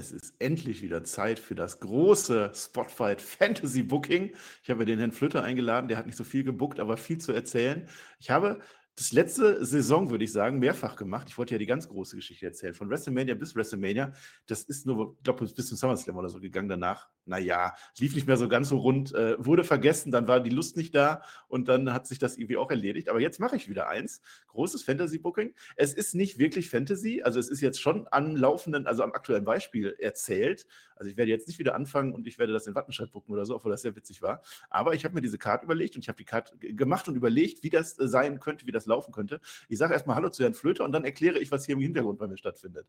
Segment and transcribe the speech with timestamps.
[0.00, 4.34] Es ist endlich wieder Zeit für das große Spotfight Fantasy Booking.
[4.62, 7.32] Ich habe den Herrn Flöter eingeladen, der hat nicht so viel gebuckt, aber viel zu
[7.32, 7.86] erzählen.
[8.18, 8.60] Ich habe
[8.96, 11.28] das letzte Saison, würde ich sagen, mehrfach gemacht.
[11.28, 12.72] Ich wollte ja die ganz große Geschichte erzählen.
[12.72, 14.14] Von WrestleMania bis WrestleMania.
[14.46, 16.70] Das ist nur, ich glaube, bis zum SummerSlam oder so gegangen.
[16.70, 20.50] Danach, naja, lief nicht mehr so ganz so rund, äh, wurde vergessen, dann war die
[20.50, 23.08] Lust nicht da und dann hat sich das irgendwie auch erledigt.
[23.08, 24.20] Aber jetzt mache ich wieder eins.
[24.48, 25.54] Großes Fantasy-Booking.
[25.76, 29.44] Es ist nicht wirklich Fantasy, also es ist jetzt schon am laufenden, also am aktuellen
[29.44, 30.66] Beispiel erzählt.
[30.96, 33.46] Also ich werde jetzt nicht wieder anfangen und ich werde das in Wattenscheid bucken oder
[33.46, 34.42] so, obwohl das sehr witzig war.
[34.68, 37.62] Aber ich habe mir diese Karte überlegt und ich habe die Karte gemacht und überlegt,
[37.62, 39.40] wie das äh, sein könnte, wie das laufen könnte.
[39.68, 42.18] Ich sage erstmal Hallo zu Herrn Flöter und dann erkläre ich, was hier im Hintergrund
[42.18, 42.86] bei mir stattfindet.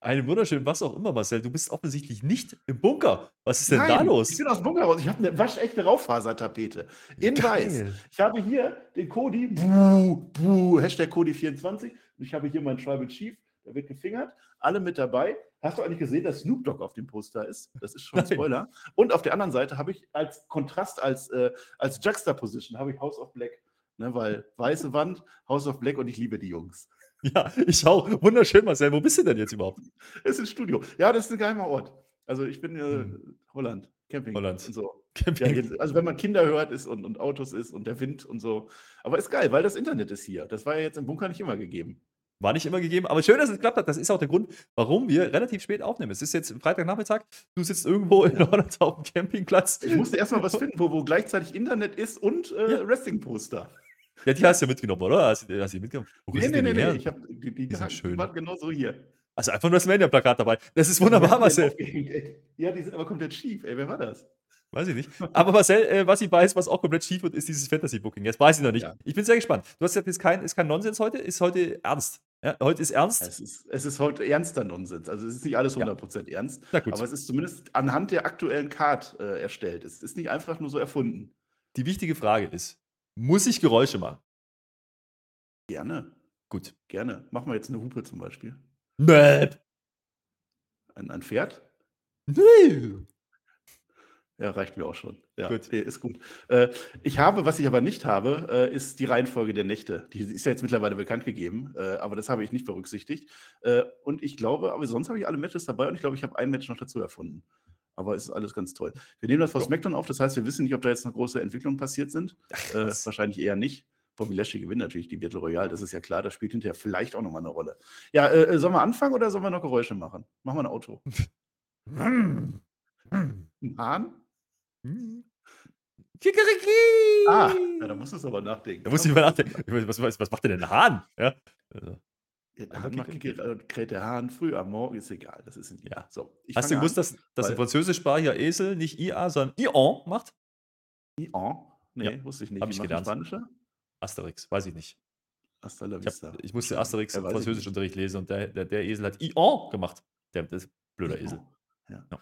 [0.00, 1.42] Einen wunderschönen, was auch immer, Marcel.
[1.42, 3.32] Du bist offensichtlich nicht im Bunker.
[3.42, 4.30] Was ist denn Nein, da los?
[4.30, 5.00] Ich bin aus dem Bunker raus.
[5.00, 6.86] Ich habe eine waschechte Raufasertapete.
[7.18, 7.66] In Geil.
[7.66, 7.84] weiß.
[8.12, 11.90] Ich habe hier den Cody, buh, buh, Hashtag Cody24.
[11.90, 14.32] Und ich habe hier meinen Tribal Chief, der wird gefingert.
[14.60, 15.36] Alle mit dabei.
[15.62, 17.72] Hast du eigentlich gesehen, dass Snoop Dogg auf dem Poster ist?
[17.80, 18.26] Das ist schon ein.
[18.26, 18.68] Spoiler.
[18.94, 23.00] Und auf der anderen Seite habe ich als Kontrast, als, äh, als Juxtaposition, habe ich
[23.00, 23.50] House of Black.
[24.00, 26.88] Ne, weil weiße Wand, House of Black und ich liebe die Jungs.
[27.22, 28.08] Ja, ich auch.
[28.22, 28.92] Wunderschön, Marcel.
[28.92, 29.80] Wo bist du denn jetzt überhaupt?
[30.24, 30.82] Es ist ein Studio.
[30.98, 31.92] Ja, das ist ein geheimer Ort.
[32.26, 33.38] Also ich bin äh, Hm.
[33.54, 34.64] Holland, Camping Holland.
[34.66, 35.04] und so.
[35.14, 35.70] Camping.
[35.72, 38.38] Ja, also wenn man Kinder hört ist und, und Autos ist und der Wind und
[38.40, 38.68] so.
[39.02, 40.46] Aber ist geil, weil das Internet ist hier.
[40.46, 42.00] Das war ja jetzt im Bunker nicht immer gegeben.
[42.40, 43.88] War nicht immer gegeben, aber schön, dass es geklappt hat.
[43.88, 46.12] Das ist auch der Grund, warum wir relativ spät aufnehmen.
[46.12, 47.22] Es ist jetzt Freitagnachmittag,
[47.56, 49.80] du sitzt irgendwo in Holland auf dem Campingplatz.
[49.82, 52.86] Ich musste erstmal was finden, wo, wo gleichzeitig Internet ist und äh, Ja.
[52.86, 53.68] Wrestling-Poster.
[54.24, 55.26] Ja, die hast du ja mitgenommen, oder?
[55.26, 56.08] Hast, du- hast du die mitgenommen?
[56.26, 56.96] Wo Nee, nee, nee, die nee.
[56.96, 58.18] Ich habe die, die, Die sind die schön.
[58.18, 58.94] waren genau so hier.
[59.34, 60.58] Also einfach ein WrestleMania-Plakat dabei.
[60.74, 62.36] Das ist wunderbar, die Marcel.
[62.56, 63.62] Ja, die sind aber komplett schief.
[63.64, 64.26] Ey, wer war das?
[64.72, 65.08] Weiß ich nicht.
[65.32, 68.24] Aber Marcel, äh, was ich weiß, was auch komplett schief wird, ist dieses Fantasy-Booking.
[68.24, 68.82] Jetzt weiß ich noch nicht.
[68.82, 68.96] Ja.
[69.04, 69.64] Ich bin sehr gespannt.
[69.78, 72.20] Du hast gesagt, es ist kein, ist kein Nonsens heute, ist heute ernst.
[72.44, 73.22] Ja, heute ist ernst.
[73.22, 75.08] Es ist, es ist heute ernster Nonsens.
[75.08, 75.86] Also es ist nicht alles Ja.
[75.86, 76.62] 100% ernst.
[76.72, 76.92] Na gut.
[76.92, 79.84] Aber es ist zumindest anhand der aktuellen Card äh, erstellt.
[79.84, 81.32] Es ist nicht einfach nur so erfunden.
[81.76, 82.76] Die wichtige Frage ist,
[83.18, 84.18] muss ich Geräusche machen?
[85.68, 86.12] Gerne,
[86.48, 86.74] Gut.
[86.86, 87.26] gerne.
[87.30, 88.56] Machen wir jetzt eine Hupe zum Beispiel.
[88.96, 89.60] Möp.
[90.94, 91.62] Ein, ein Pferd?
[92.26, 93.04] Nö.
[94.38, 95.20] Ja, reicht mir auch schon.
[95.36, 95.68] Ja, Gut.
[95.72, 96.20] nee, ist gut.
[96.46, 96.68] Äh,
[97.02, 100.08] ich habe, was ich aber nicht habe, äh, ist die Reihenfolge der Nächte.
[100.12, 103.28] Die ist ja jetzt mittlerweile bekannt gegeben, äh, aber das habe ich nicht berücksichtigt.
[104.04, 106.38] Und ich glaube, aber sonst habe ich alle Matches dabei und ich glaube, ich habe
[106.38, 107.42] ein Match noch dazu erfunden.
[107.98, 108.92] Aber es ist alles ganz toll.
[109.18, 109.60] Wir nehmen das vor.
[109.60, 112.36] SmackDown auf, das heißt, wir wissen nicht, ob da jetzt noch große Entwicklungen passiert sind.
[112.72, 113.04] Äh, was?
[113.04, 113.84] wahrscheinlich eher nicht.
[114.14, 117.16] Bobby Lashley gewinnt natürlich die Battle Royale, das ist ja klar, das spielt hinterher vielleicht
[117.16, 117.76] auch nochmal eine Rolle.
[118.12, 120.24] Ja, äh, sollen wir anfangen oder sollen wir noch Geräusche machen?
[120.44, 121.02] Machen wir ein Auto.
[121.90, 122.60] Hm.
[123.10, 124.12] Ein Hahn?
[124.84, 125.24] Hm.
[126.20, 127.26] Kikeriki!
[127.26, 128.84] Ah, ja, da musst du es aber nachdenken.
[128.84, 129.64] Da muss ich mal nachdenken.
[129.88, 131.02] Was, was, was macht denn ein Hahn?
[131.18, 131.34] Ja.
[131.70, 131.98] Also,
[132.58, 133.24] Ja, der Aber Hahn macht
[133.78, 135.40] äh, der Hahn früh am Morgen, ist egal.
[135.44, 135.80] Das ist ein.
[135.90, 136.06] Ja.
[136.10, 137.04] So, ich Hast du gewusst, an.
[137.04, 140.34] dass, dass ein französischsprachiger Esel nicht IA, sondern Ion macht?
[141.20, 141.58] Ion?
[141.94, 142.60] Nee, wusste ich nicht.
[142.62, 143.06] hab Wie ich gelernt.
[143.06, 143.48] Spanischer?
[144.00, 144.98] Asterix, weiß ich nicht.
[145.62, 146.28] Hasta la Ich, vista.
[146.32, 147.32] hab, ich musste Asterix Ja, im ich.
[147.32, 150.02] Französischunterricht lesen und der, der, der Esel hat Ion gemacht.
[150.34, 150.62] Der, ein
[150.96, 151.40] blöder Esel.
[151.88, 152.04] Ja.
[152.10, 152.20] Ja.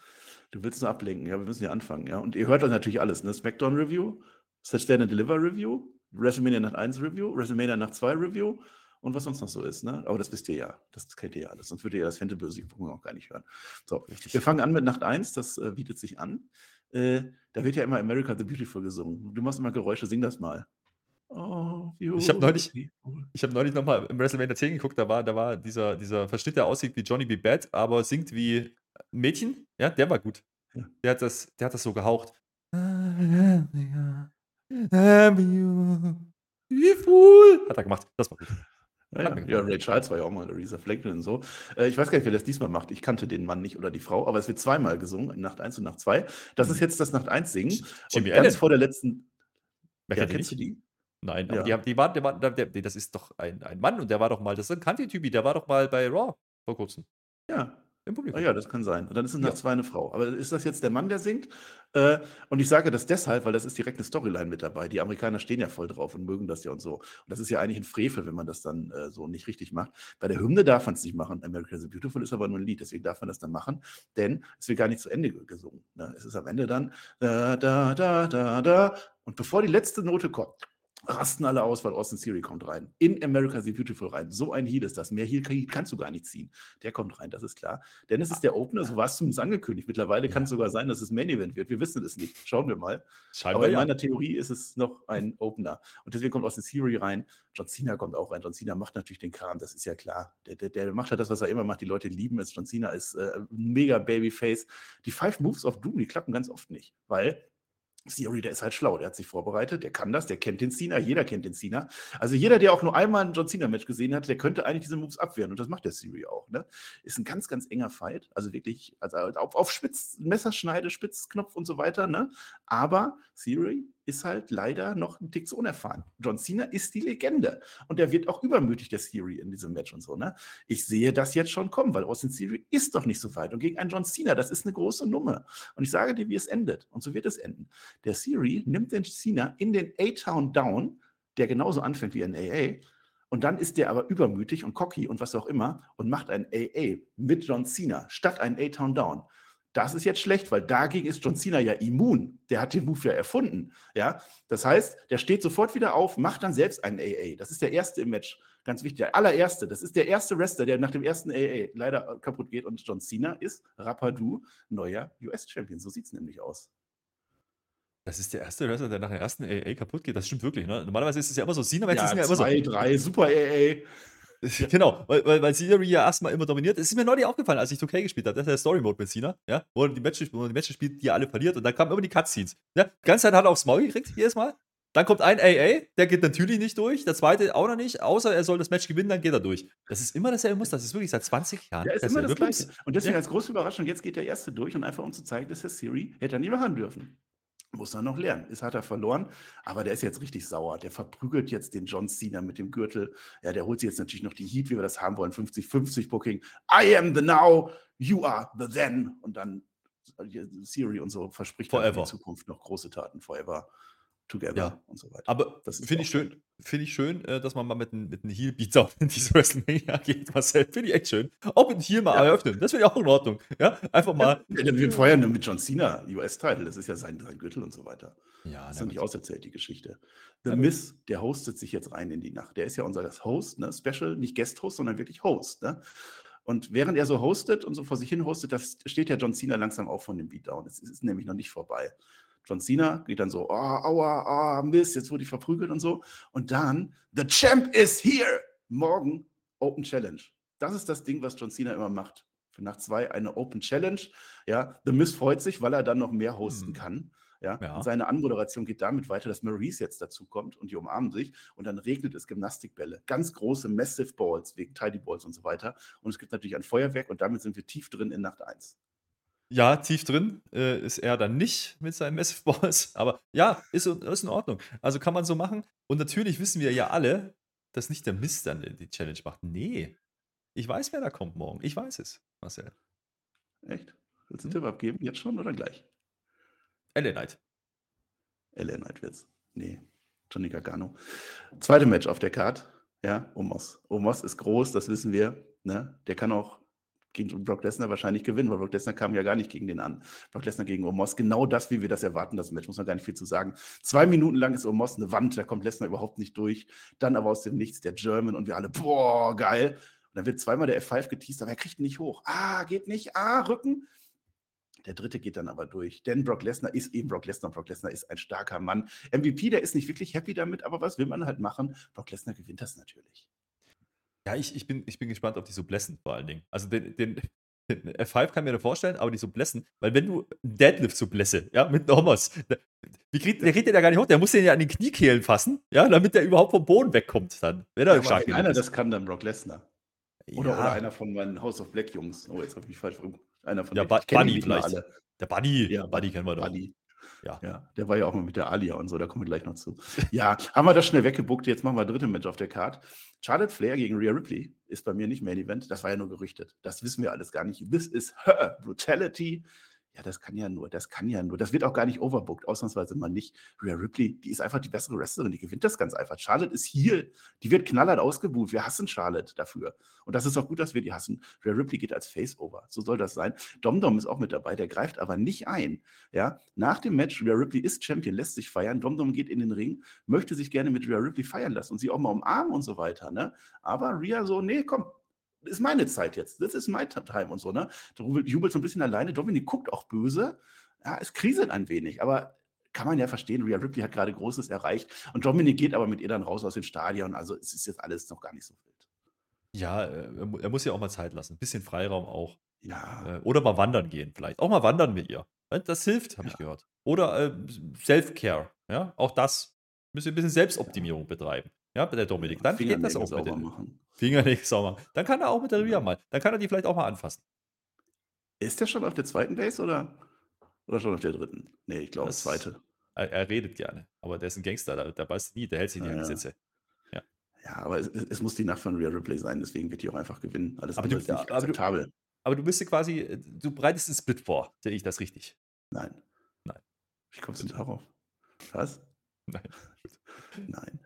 [0.52, 2.18] Du willst nur ablenken, ja, wir müssen ja anfangen, ja.
[2.18, 3.34] Und ihr hört dann natürlich alles, ne?
[3.34, 4.20] Smackdown Review,
[4.62, 8.58] Stand and Deliver Review, WrestleMania Nacht 1 Review, WrestleMania Nacht 2 Review
[9.00, 10.04] und was sonst noch so ist, ne?
[10.06, 12.66] Aber das wisst ihr ja, das kennt ihr ja alles, sonst würdet ihr das Fantasy
[12.78, 13.44] auch gar nicht hören.
[13.84, 14.34] So, Richtig.
[14.34, 16.48] wir fangen an mit Nacht 1, das äh, bietet sich an.
[16.92, 19.34] Äh, da wird ja immer America the Beautiful gesungen.
[19.34, 20.66] Du machst immer Geräusche, sing das mal.
[21.28, 22.72] Oh, Ich hab neulich-.
[23.32, 26.56] Ich habe neulich nochmal im WrestleMania 10 geguckt, da war, da war dieser, dieser Verschnitt,
[26.56, 27.36] der aussieht wie Johnny B.
[27.36, 28.70] Bad, aber singt wie ein
[29.10, 29.66] Mädchen.
[29.78, 30.44] Ja, der war gut.
[30.74, 30.84] Ja.
[31.02, 32.32] Der, hat das, der hat das so gehaucht.
[37.68, 38.06] Hat er gemacht.
[38.16, 38.48] Das war gut.
[39.18, 39.60] Ja, ja.
[39.60, 41.40] Ray Charles war ja auch mal Aretha Franklin und so.
[41.76, 42.90] Äh, ich weiß gar nicht, wer das diesmal macht.
[42.90, 45.60] Ich kannte den Mann nicht oder die Frau, aber es wird zweimal gesungen, in Nacht
[45.60, 46.26] 1 und Nacht 2.
[46.54, 47.70] Das ist jetzt das Nacht 1 singen.
[48.10, 48.56] Jimmy und ganz Allen.
[48.56, 49.30] vor der letzten.
[50.08, 50.68] Wer Ja, kennst du nicht?
[50.76, 50.82] die?
[51.22, 51.62] Nein, aber Ja.
[51.64, 54.10] die, haben, die waren, der, war- der, der, das ist doch ein, ein Mann und
[54.10, 56.34] der war doch mal, das ist ein Kanti-Typi, der war doch mal bei Raw
[56.64, 57.04] vor kurzem
[57.50, 57.76] Ja.
[58.06, 58.40] Im Ah, Publikum.
[58.40, 59.06] ja, das kann sein.
[59.08, 59.46] Und dann ist es Ja.
[59.48, 60.14] Nacht 2 eine Frau.
[60.14, 61.48] Aber ist das jetzt der Mann, der singt?
[61.92, 62.18] Äh,
[62.48, 64.88] und ich sage das deshalb, weil das ist direkt eine Storyline mit dabei.
[64.88, 66.94] Die Amerikaner stehen ja voll drauf und mögen das ja und so.
[66.96, 69.72] Und das ist ja eigentlich ein Frevel, wenn man das dann äh, so nicht richtig
[69.72, 69.92] macht.
[70.18, 71.42] Bei der Hymne darf man es nicht machen.
[71.44, 73.82] America the Beautiful ist aber nur ein Lied, deswegen darf man das dann machen,
[74.16, 75.84] denn es wird gar nicht zu Ende ge- gesungen.
[75.94, 76.12] Ne?
[76.16, 78.94] Es ist am Ende dann da, da, da, da, da.
[79.24, 80.54] Und bevor die letzte Note kommt,
[81.06, 82.92] rasten alle aus, weil Austin Theory kommt rein.
[82.98, 84.30] In America the Beautiful rein.
[84.30, 85.10] So ein Heal ist das.
[85.10, 86.50] Mehr Heal kannst du gar nicht ziehen.
[86.82, 87.82] Der kommt rein, das ist klar.
[88.10, 89.88] Denn es ist der Opener, so war es zumindest angekündigt.
[89.88, 91.70] Mittlerweile kann es sogar sein, dass es Main Event wird.
[91.70, 92.36] Wir wissen es nicht.
[92.46, 93.04] Schauen wir mal.
[93.32, 93.78] Scheinbar Aber in ja.
[93.80, 95.80] meiner Theorie ist es noch ein Opener.
[96.04, 97.26] Und deswegen kommt Austin Theory rein.
[97.54, 98.42] John Cena kommt auch rein.
[98.42, 100.34] John Cena macht natürlich den Kram, das ist ja klar.
[100.46, 101.80] Der, der, der macht halt das, was er immer macht.
[101.80, 102.54] Die Leute lieben es.
[102.54, 104.66] John Cena ist äh, ein mega Babyface.
[105.06, 107.42] Die Five Moves of Doom, die klappen ganz oft nicht, weil
[108.06, 110.70] Theory, der ist halt schlau, der hat sich vorbereitet, der kann das, der kennt den
[110.70, 111.88] Cena, jeder kennt den Cena.
[112.18, 114.96] Also jeder, der auch nur einmal ein John Cena-Match gesehen hat, der könnte eigentlich diese
[114.96, 116.48] Moves abwehren und das macht der Theory auch.
[116.48, 116.64] Ne?
[117.02, 121.66] Ist ein ganz, ganz enger Fight, also wirklich also auf, auf Spitz, Messerschneide, Spitzknopf und
[121.66, 122.06] so weiter.
[122.06, 122.30] Ne?
[122.66, 126.04] Aber Theory ist halt leider noch ein Tick zu unerfahren.
[126.18, 129.92] John Cena ist die Legende und der wird auch übermütig, der Theory in diesem Match
[129.92, 130.16] und so.
[130.16, 130.34] Ne?
[130.66, 133.58] Ich sehe das jetzt schon kommen, weil Austin Theory ist doch nicht so weit und
[133.58, 135.44] gegen einen John Cena, das ist eine große Nummer.
[135.74, 137.68] Und ich sage dir, wie es endet und so wird es enden.
[138.04, 141.00] Der Theory nimmt den Cena in den A-Town Down,
[141.36, 142.80] der genauso anfängt wie ein AA,
[143.28, 146.46] und dann ist der aber übermütig und cocky und was auch immer und macht ein
[146.54, 149.22] AA mit John Cena statt ein A-Town Down.
[149.76, 152.38] Das ist jetzt schlecht, weil dagegen ist John Cena ja immun.
[152.48, 153.74] Der hat den Move ja erfunden.
[153.94, 154.22] Ja?
[154.48, 157.36] Das heißt, der steht sofort wieder auf, macht dann selbst einen AA.
[157.36, 158.40] Das ist der erste im Match.
[158.64, 158.96] Ganz wichtig.
[158.96, 159.68] Der allererste.
[159.68, 162.64] Das ist der erste Wrestler, der nach dem ersten AA leider kaputt geht.
[162.64, 165.78] Und John Cena ist Rapadu neuer US-Champion.
[165.78, 166.70] So sieht es nämlich aus.
[168.06, 170.16] Das ist der erste Wrestler, der nach dem ersten AA kaputt geht.
[170.16, 170.66] Das stimmt wirklich.
[170.66, 170.86] Ne?
[170.86, 171.62] Normalerweise ist es ja immer so.
[171.62, 172.42] Cena-Matches ja, sind ja immer so.
[172.42, 173.82] Zwei, drei, super AA.
[174.70, 176.78] Genau, weil, weil, weil Theory ja erstmal immer dominiert.
[176.78, 178.34] Es ist mir neulich aufgefallen, als ich 2K gespielt habe.
[178.34, 181.02] Das ist der Story-Mode mit Cena, ja, wo er die Matches, wo die Matches spielt,
[181.02, 181.56] die er alle verliert.
[181.56, 182.56] Und dann kamen immer die Cutscenes.
[182.74, 184.54] Ja, die ganze Zeit hat er aufs Maul gekriegt, jedes Mal.
[184.96, 187.04] Dann kommt ein AA, der geht natürlich nicht durch.
[187.04, 189.68] Der zweite auch noch nicht, außer er soll das Match gewinnen, dann geht er durch.
[189.88, 190.78] Das ist immer dasselbe Muster.
[190.78, 191.86] Das ist wirklich seit 20 Jahren.
[191.86, 192.68] Ja, ist immer das Gleiche.
[192.86, 193.18] Und deswegen ja.
[193.18, 195.68] als große Überraschung, jetzt geht der erste durch und einfach um zu zeigen, dass der
[195.68, 197.18] Siri hätte er nie machen dürfen.
[197.76, 198.46] Muss er noch lernen.
[198.46, 199.30] Ist hat er verloren,
[199.64, 200.78] aber der ist jetzt richtig sauer.
[200.78, 203.14] Der verprügelt jetzt den John Cena mit dem Gürtel.
[203.42, 205.32] Ja, der holt sich jetzt natürlich noch die Heat, wie wir das haben wollen.
[205.32, 206.42] 50-50 Booking.
[206.72, 209.16] I am the now, you are the then.
[209.20, 209.62] Und dann
[210.18, 213.20] äh, Siri und so verspricht in Zukunft noch große Taten.
[213.20, 213.68] Forever
[214.28, 214.82] together ja.
[214.86, 215.24] und so weiter.
[215.26, 218.52] Aber finde ich schön, finde ich schön, äh, dass man mal mit einem mit Heel
[218.52, 220.64] Beatdown in diese WrestleMania geht, Marcel.
[220.64, 221.30] Finde ich echt schön.
[221.54, 222.24] Auch mit einem Heel mal ja.
[222.24, 222.58] eröffnen.
[222.60, 223.40] Das finde ich auch in Ordnung.
[223.58, 224.44] Ja, einfach mal.
[224.48, 226.64] Ja, wir feuern mit John Cena, US-Title.
[226.64, 228.16] Das ist ja sein, sein Gürtel und so weiter.
[228.44, 229.98] Ja, das ist nicht auserzählt, die Geschichte.
[230.44, 232.56] The ja, Miss, der hostet sich jetzt rein in die Nacht.
[232.56, 233.72] Der ist ja unser Host, ne?
[233.72, 235.80] Special, nicht Guest-Host, sondern wirklich Host, ne?
[236.44, 239.34] Und während er so hostet und so vor sich hin hostet, da steht ja John
[239.34, 240.64] Cena langsam auch von dem Beatdown.
[240.64, 241.90] Es ist nämlich noch nicht vorbei.
[242.46, 246.02] John Cena geht dann so, oh, aua, oh, Mist, jetzt wurde ich verprügelt und so.
[246.32, 248.40] Und dann, the champ is here.
[248.68, 249.26] Morgen
[249.58, 250.20] Open Challenge.
[250.58, 252.24] Das ist das Ding, was John Cena immer macht.
[252.50, 254.00] Für Nacht zwei eine Open Challenge.
[254.46, 256.74] Ja, The Miz freut sich, weil er dann noch mehr hosten mhm.
[256.74, 257.10] kann.
[257.42, 257.82] Ja, ja.
[257.82, 261.66] seine Anmoderation geht damit weiter, dass Maurice jetzt dazu kommt und die umarmen sich und
[261.66, 263.02] dann regnet es Gymnastikbälle.
[263.06, 265.74] Ganz große Massive Balls wegen Tidy Balls und so weiter.
[266.00, 268.78] Und es gibt natürlich ein Feuerwerk und damit sind wir tief drin in Nacht 1.
[269.48, 273.86] Ja, tief drin äh, ist er dann nicht mit seinen Massive Balls, aber ja, ist,
[273.86, 274.60] ist in Ordnung.
[274.82, 275.64] Also kann man so machen.
[275.86, 277.34] Und natürlich wissen wir ja alle,
[277.72, 279.42] dass nicht der Mist dann die Challenge macht.
[279.42, 279.96] Nee,
[280.54, 281.60] ich weiß, wer da kommt morgen.
[281.62, 282.72] Ich weiß es, Marcel.
[283.68, 283.92] Echt?
[284.28, 284.62] Willst du einen hm?
[284.62, 284.98] Tipp abgeben?
[285.00, 285.84] Jetzt schon oder gleich?
[286.94, 287.38] LA Knight.
[288.52, 289.28] LA Knight wird's.
[289.54, 289.80] Nee,
[290.30, 290.94] Johnny Gargano.
[291.60, 292.66] Zweite Match auf der Card.
[293.04, 293.80] Ja, Omos.
[293.88, 295.46] Omos ist groß, das wissen wir.
[295.62, 296.00] Ne?
[296.06, 296.58] Der kann auch
[297.16, 300.04] gegen Brock Lesnar wahrscheinlich gewinnen, weil Brock Lesnar kam ja gar nicht gegen den an.
[300.30, 302.94] Brock Lesnar gegen Omos, genau das, wie wir das erwarten, das Match, muss man gar
[302.94, 303.54] nicht viel zu sagen.
[303.82, 306.68] Zwei Minuten lang ist Omos eine Wand, da kommt Lesnar überhaupt nicht durch.
[306.98, 309.72] Dann aber aus dem Nichts der German und wir alle, boah, geil.
[309.72, 312.22] Und dann wird zweimal der F5 geteased, aber er kriegt ihn nicht hoch.
[312.24, 313.16] Ah, geht nicht.
[313.16, 313.88] Ah, Rücken.
[314.86, 316.04] Der dritte geht dann aber durch.
[316.04, 317.50] Denn Brock Lesnar ist eben Brock Lesnar.
[317.50, 318.88] Brock Lesnar ist ein starker Mann.
[319.10, 321.74] MVP, der ist nicht wirklich happy damit, aber was will man halt machen?
[321.92, 323.26] Brock Lesnar gewinnt das natürlich.
[324.26, 326.42] Ja, ich, ich, bin, ich bin gespannt auf die Sublessen vor allen Dingen.
[326.50, 327.20] Also den, den,
[327.70, 331.48] den F5 kann ich mir da vorstellen, aber die Sublessen, weil wenn du Deadlift Sublesse,
[331.52, 332.32] ja, mit Normos,
[333.12, 334.68] wie kriegt, der kriegt den ja gar nicht hoch, der muss den ja an den
[334.68, 337.64] Kniekehlen fassen, ja, damit der überhaupt vom Boden wegkommt dann.
[337.74, 339.62] Wenn er ja, stark einer, das kann dann Brock Lesnar.
[340.34, 340.58] Oder, ja.
[340.58, 342.28] oder einer von meinen House of Black Jungs.
[342.28, 342.96] Oh, jetzt habe ich mich falsch
[343.44, 343.84] Einer von ja.
[343.84, 344.74] Buddy vielleicht.
[345.20, 345.72] Der Buddy.
[345.72, 346.46] Ja, Buddy kennen wir doch.
[346.46, 346.74] Buddy.
[347.26, 347.40] Ja.
[347.42, 349.44] ja, der war ja auch mal mit der Alia und so, da kommen wir gleich
[349.44, 349.76] noch zu.
[350.10, 351.46] Ja, haben wir das schnell weggebuckt.
[351.46, 352.80] Jetzt machen wir dritte Match auf der Card.
[353.20, 355.70] Charlotte Flair gegen Rhea Ripley ist bei mir nicht Main Event.
[355.70, 356.54] Das war ja nur gerüchtet.
[356.62, 357.70] Das wissen wir alles gar nicht.
[357.70, 359.44] This is her brutality.
[359.96, 361.38] Ja, das kann ja nur, das kann ja nur.
[361.38, 363.34] Das wird auch gar nicht overbooked, ausnahmsweise mal nicht.
[363.62, 366.18] Rhea Ripley, die ist einfach die bessere Wrestlerin, die gewinnt das ganz einfach.
[366.18, 367.10] Charlotte ist hier,
[367.42, 368.52] die wird knallhart ausgebucht.
[368.52, 369.74] Wir hassen Charlotte dafür.
[370.04, 371.22] Und das ist auch gut, dass wir die hassen.
[371.42, 372.66] Rhea Ripley geht als Face-Over.
[372.68, 373.32] So soll das sein.
[373.62, 375.82] Domdom ist auch mit dabei, der greift aber nicht ein.
[376.12, 378.82] Ja, nach dem Match, Rhea Ripley ist Champion, lässt sich feiern.
[378.82, 381.88] Domdom geht in den Ring, möchte sich gerne mit Rhea Ripley feiern lassen und sie
[381.88, 383.10] auch mal umarmen und so weiter.
[383.10, 383.32] Ne?
[383.62, 384.84] Aber Rhea so, nee, komm,
[385.46, 386.40] ist meine Zeit jetzt.
[386.40, 387.68] Das ist mein Time und so, ne?
[387.98, 389.12] Jubelt so ein bisschen alleine.
[389.12, 390.38] Dominik guckt auch böse
[390.86, 392.38] ja, es kriselt ein wenig, aber
[392.72, 393.42] kann man ja verstehen.
[393.42, 396.54] Rhea Ripley hat gerade Großes erreicht und Dominik geht aber mit ihr dann raus aus
[396.54, 397.14] dem Stadion.
[397.14, 398.88] Also es ist jetzt alles noch gar nicht so wild.
[399.52, 400.08] Ja, äh,
[400.42, 401.34] er muss ja auch mal Zeit lassen.
[401.34, 402.36] Ein bisschen Freiraum auch.
[402.62, 403.16] Ja.
[403.16, 404.38] Äh, oder mal wandern gehen, vielleicht.
[404.38, 405.26] Auch mal wandern mit ihr.
[405.48, 406.32] Das hilft, habe ja.
[406.32, 406.66] ich gehört.
[406.84, 407.32] Oder äh,
[407.82, 408.50] Self-Care.
[408.68, 409.56] Ja, auch das.
[409.92, 411.06] Müssen wir ein bisschen Selbstoptimierung ja.
[411.06, 411.50] betreiben.
[411.74, 412.42] Ja, bei der Dominik.
[412.42, 413.80] Dann geht das auch mit machen.
[413.96, 414.86] Fingernägel sauber machen.
[414.94, 415.98] Dann kann er auch mit der Rhea mal.
[416.10, 417.22] Dann kann er die vielleicht auch mal anfassen.
[418.38, 419.96] Ist der schon auf der zweiten Base oder?
[420.66, 421.48] Oder schon auf der dritten?
[421.66, 422.60] Nee, ich glaube, zweite.
[422.94, 425.70] Er, er, redet gerne, aber der ist ein Gangster, der, der beißt nie, der hält
[425.70, 426.34] sich nicht ah, an Gesetze.
[426.92, 427.02] Ja.
[427.44, 429.94] ja, aber es, es, muss die Nacht von Rhea Ripley sein, deswegen wird die auch
[429.94, 430.58] einfach gewinnen.
[430.60, 431.84] Alles aber du, ist nicht aber akzeptabel.
[431.84, 431.92] Du,
[432.24, 435.36] aber du bist ja quasi, äh, du bereitest einen Split vor, sehe ich das richtig?
[435.70, 435.94] Nein.
[436.44, 436.60] Nein.
[437.12, 437.86] Wie kommst du darauf?
[438.52, 438.80] Was?
[439.26, 439.42] Nein.
[440.46, 440.80] Nein.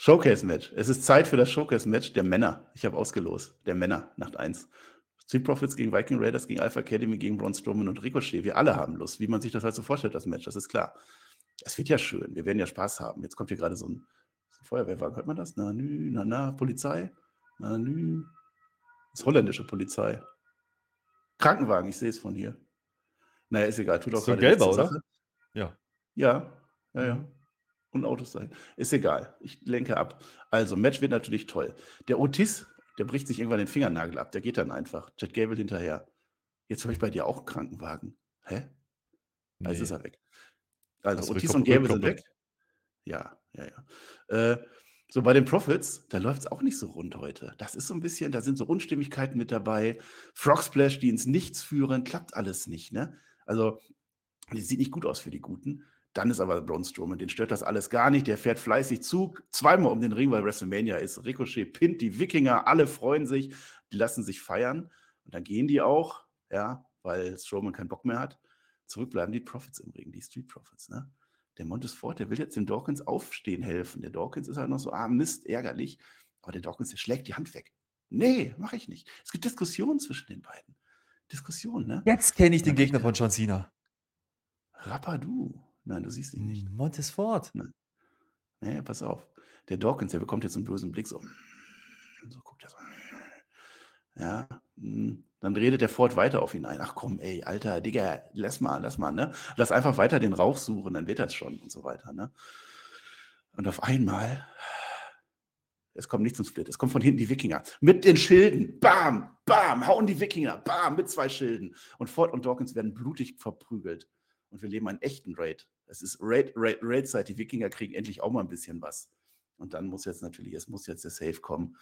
[0.00, 0.72] Showcase-Match.
[0.76, 2.64] Es ist Zeit für das Showcase-Match der Männer.
[2.72, 3.54] Ich habe ausgelost.
[3.66, 4.66] Der Männer, Nacht 1.
[5.26, 8.42] Street Profits gegen Viking Raiders, gegen Alpha Academy, gegen Braun Strowman und Ricochet.
[8.42, 10.70] Wir alle haben Lust, wie man sich das halt so vorstellt, das Match, das ist
[10.70, 10.94] klar.
[11.66, 13.22] Es wird ja schön, wir werden ja Spaß haben.
[13.22, 14.06] Jetzt kommt hier gerade so ein,
[14.48, 15.58] so ein Feuerwehrwagen, hört man das?
[15.58, 17.12] Na, nü, na, na, Polizei.
[17.58, 18.22] Na, nü.
[19.10, 20.22] Das ist holländische Polizei.
[21.36, 22.56] Krankenwagen, ich sehe es von hier.
[23.50, 25.02] Naja, ist egal, tut auch so gelber, oder?
[25.52, 25.76] Ja.
[26.14, 26.50] Ja,
[26.94, 27.24] ja, ja.
[27.92, 28.52] Und Autos sein.
[28.76, 29.36] Ist egal.
[29.40, 30.22] Ich lenke ab.
[30.50, 31.74] Also, Match wird natürlich toll.
[32.06, 32.66] Der Otis
[33.00, 34.30] der bricht sich irgendwann den Fingernagel ab.
[34.32, 35.10] Der geht dann einfach.
[35.18, 36.06] Jet Gable hinterher.
[36.68, 38.18] Jetzt habe ich bei dir auch einen Krankenwagen.
[38.44, 38.68] Hä?
[39.58, 39.70] Nee.
[39.70, 40.20] Jetzt ist er weg.
[41.02, 42.22] Also, Otis und Gable sind weg.
[43.06, 44.52] Ja, ja, ja.
[44.52, 44.66] Äh,
[45.08, 47.54] so bei den Profits, da läuft es auch nicht so rund heute.
[47.56, 49.98] Das ist so ein bisschen, da sind so Unstimmigkeiten mit dabei.
[50.34, 52.92] Frog Splash, die ins Nichts führen, klappt alles nicht.
[52.92, 53.18] Ne?
[53.46, 53.80] Also,
[54.52, 55.86] die sieht nicht gut aus für die Guten.
[56.12, 58.26] Dann ist aber Braun Strowman, den stört das alles gar nicht.
[58.26, 61.24] Der fährt fleißig Zug, zweimal um den Ring, weil WrestleMania ist.
[61.24, 63.54] Ricochet pinnt die Wikinger, alle freuen sich,
[63.92, 64.90] die lassen sich feiern.
[65.24, 68.40] Und dann gehen die auch, ja, weil Strowman keinen Bock mehr hat.
[68.86, 71.08] Zurück bleiben die Profits im Ring, die Street Profits, ne?
[71.58, 74.02] Der Montesfort, der will jetzt dem Dawkins aufstehen helfen.
[74.02, 75.98] Der Dawkins ist halt noch so, ah, Mist, ärgerlich.
[76.42, 77.72] Aber der Dawkins, der schlägt die Hand weg.
[78.08, 79.08] Nee, mache ich nicht.
[79.24, 80.74] Es gibt Diskussionen zwischen den beiden.
[81.30, 82.02] Diskussionen, ne?
[82.06, 83.70] Jetzt kenne ich den Gegner von John Cena.
[84.72, 85.60] Rappadu.
[85.84, 86.70] Nein, du siehst ihn nicht.
[86.70, 87.50] Montesfort.
[87.54, 87.74] Nein.
[88.60, 89.26] Nee, pass auf.
[89.68, 91.20] Der Dawkins, der bekommt jetzt einen bösen Blick so.
[92.28, 92.76] So guckt er so.
[94.16, 95.24] Ja, hm.
[95.40, 96.80] dann redet der Ford weiter auf ihn ein.
[96.80, 99.32] Ach komm, ey, Alter, Digga, lass mal, lass mal, ne?
[99.56, 102.30] Lass einfach weiter den Rauch suchen, dann wird das schon und so weiter, ne?
[103.56, 104.46] Und auf einmal,
[105.94, 108.78] es kommt nicht zum Split, es kommt von hinten die Wikinger mit den Schilden.
[108.80, 111.74] Bam, bam, hauen die Wikinger, bam, mit zwei Schilden.
[111.98, 114.08] Und Ford und Dawkins werden blutig verprügelt
[114.50, 115.66] und wir leben einen echten Raid.
[115.86, 117.28] Es ist Raid, Raid, Raid-Zeit.
[117.28, 119.08] Die Wikinger kriegen endlich auch mal ein bisschen was.
[119.56, 121.76] Und dann muss jetzt natürlich, es muss jetzt der Save kommen.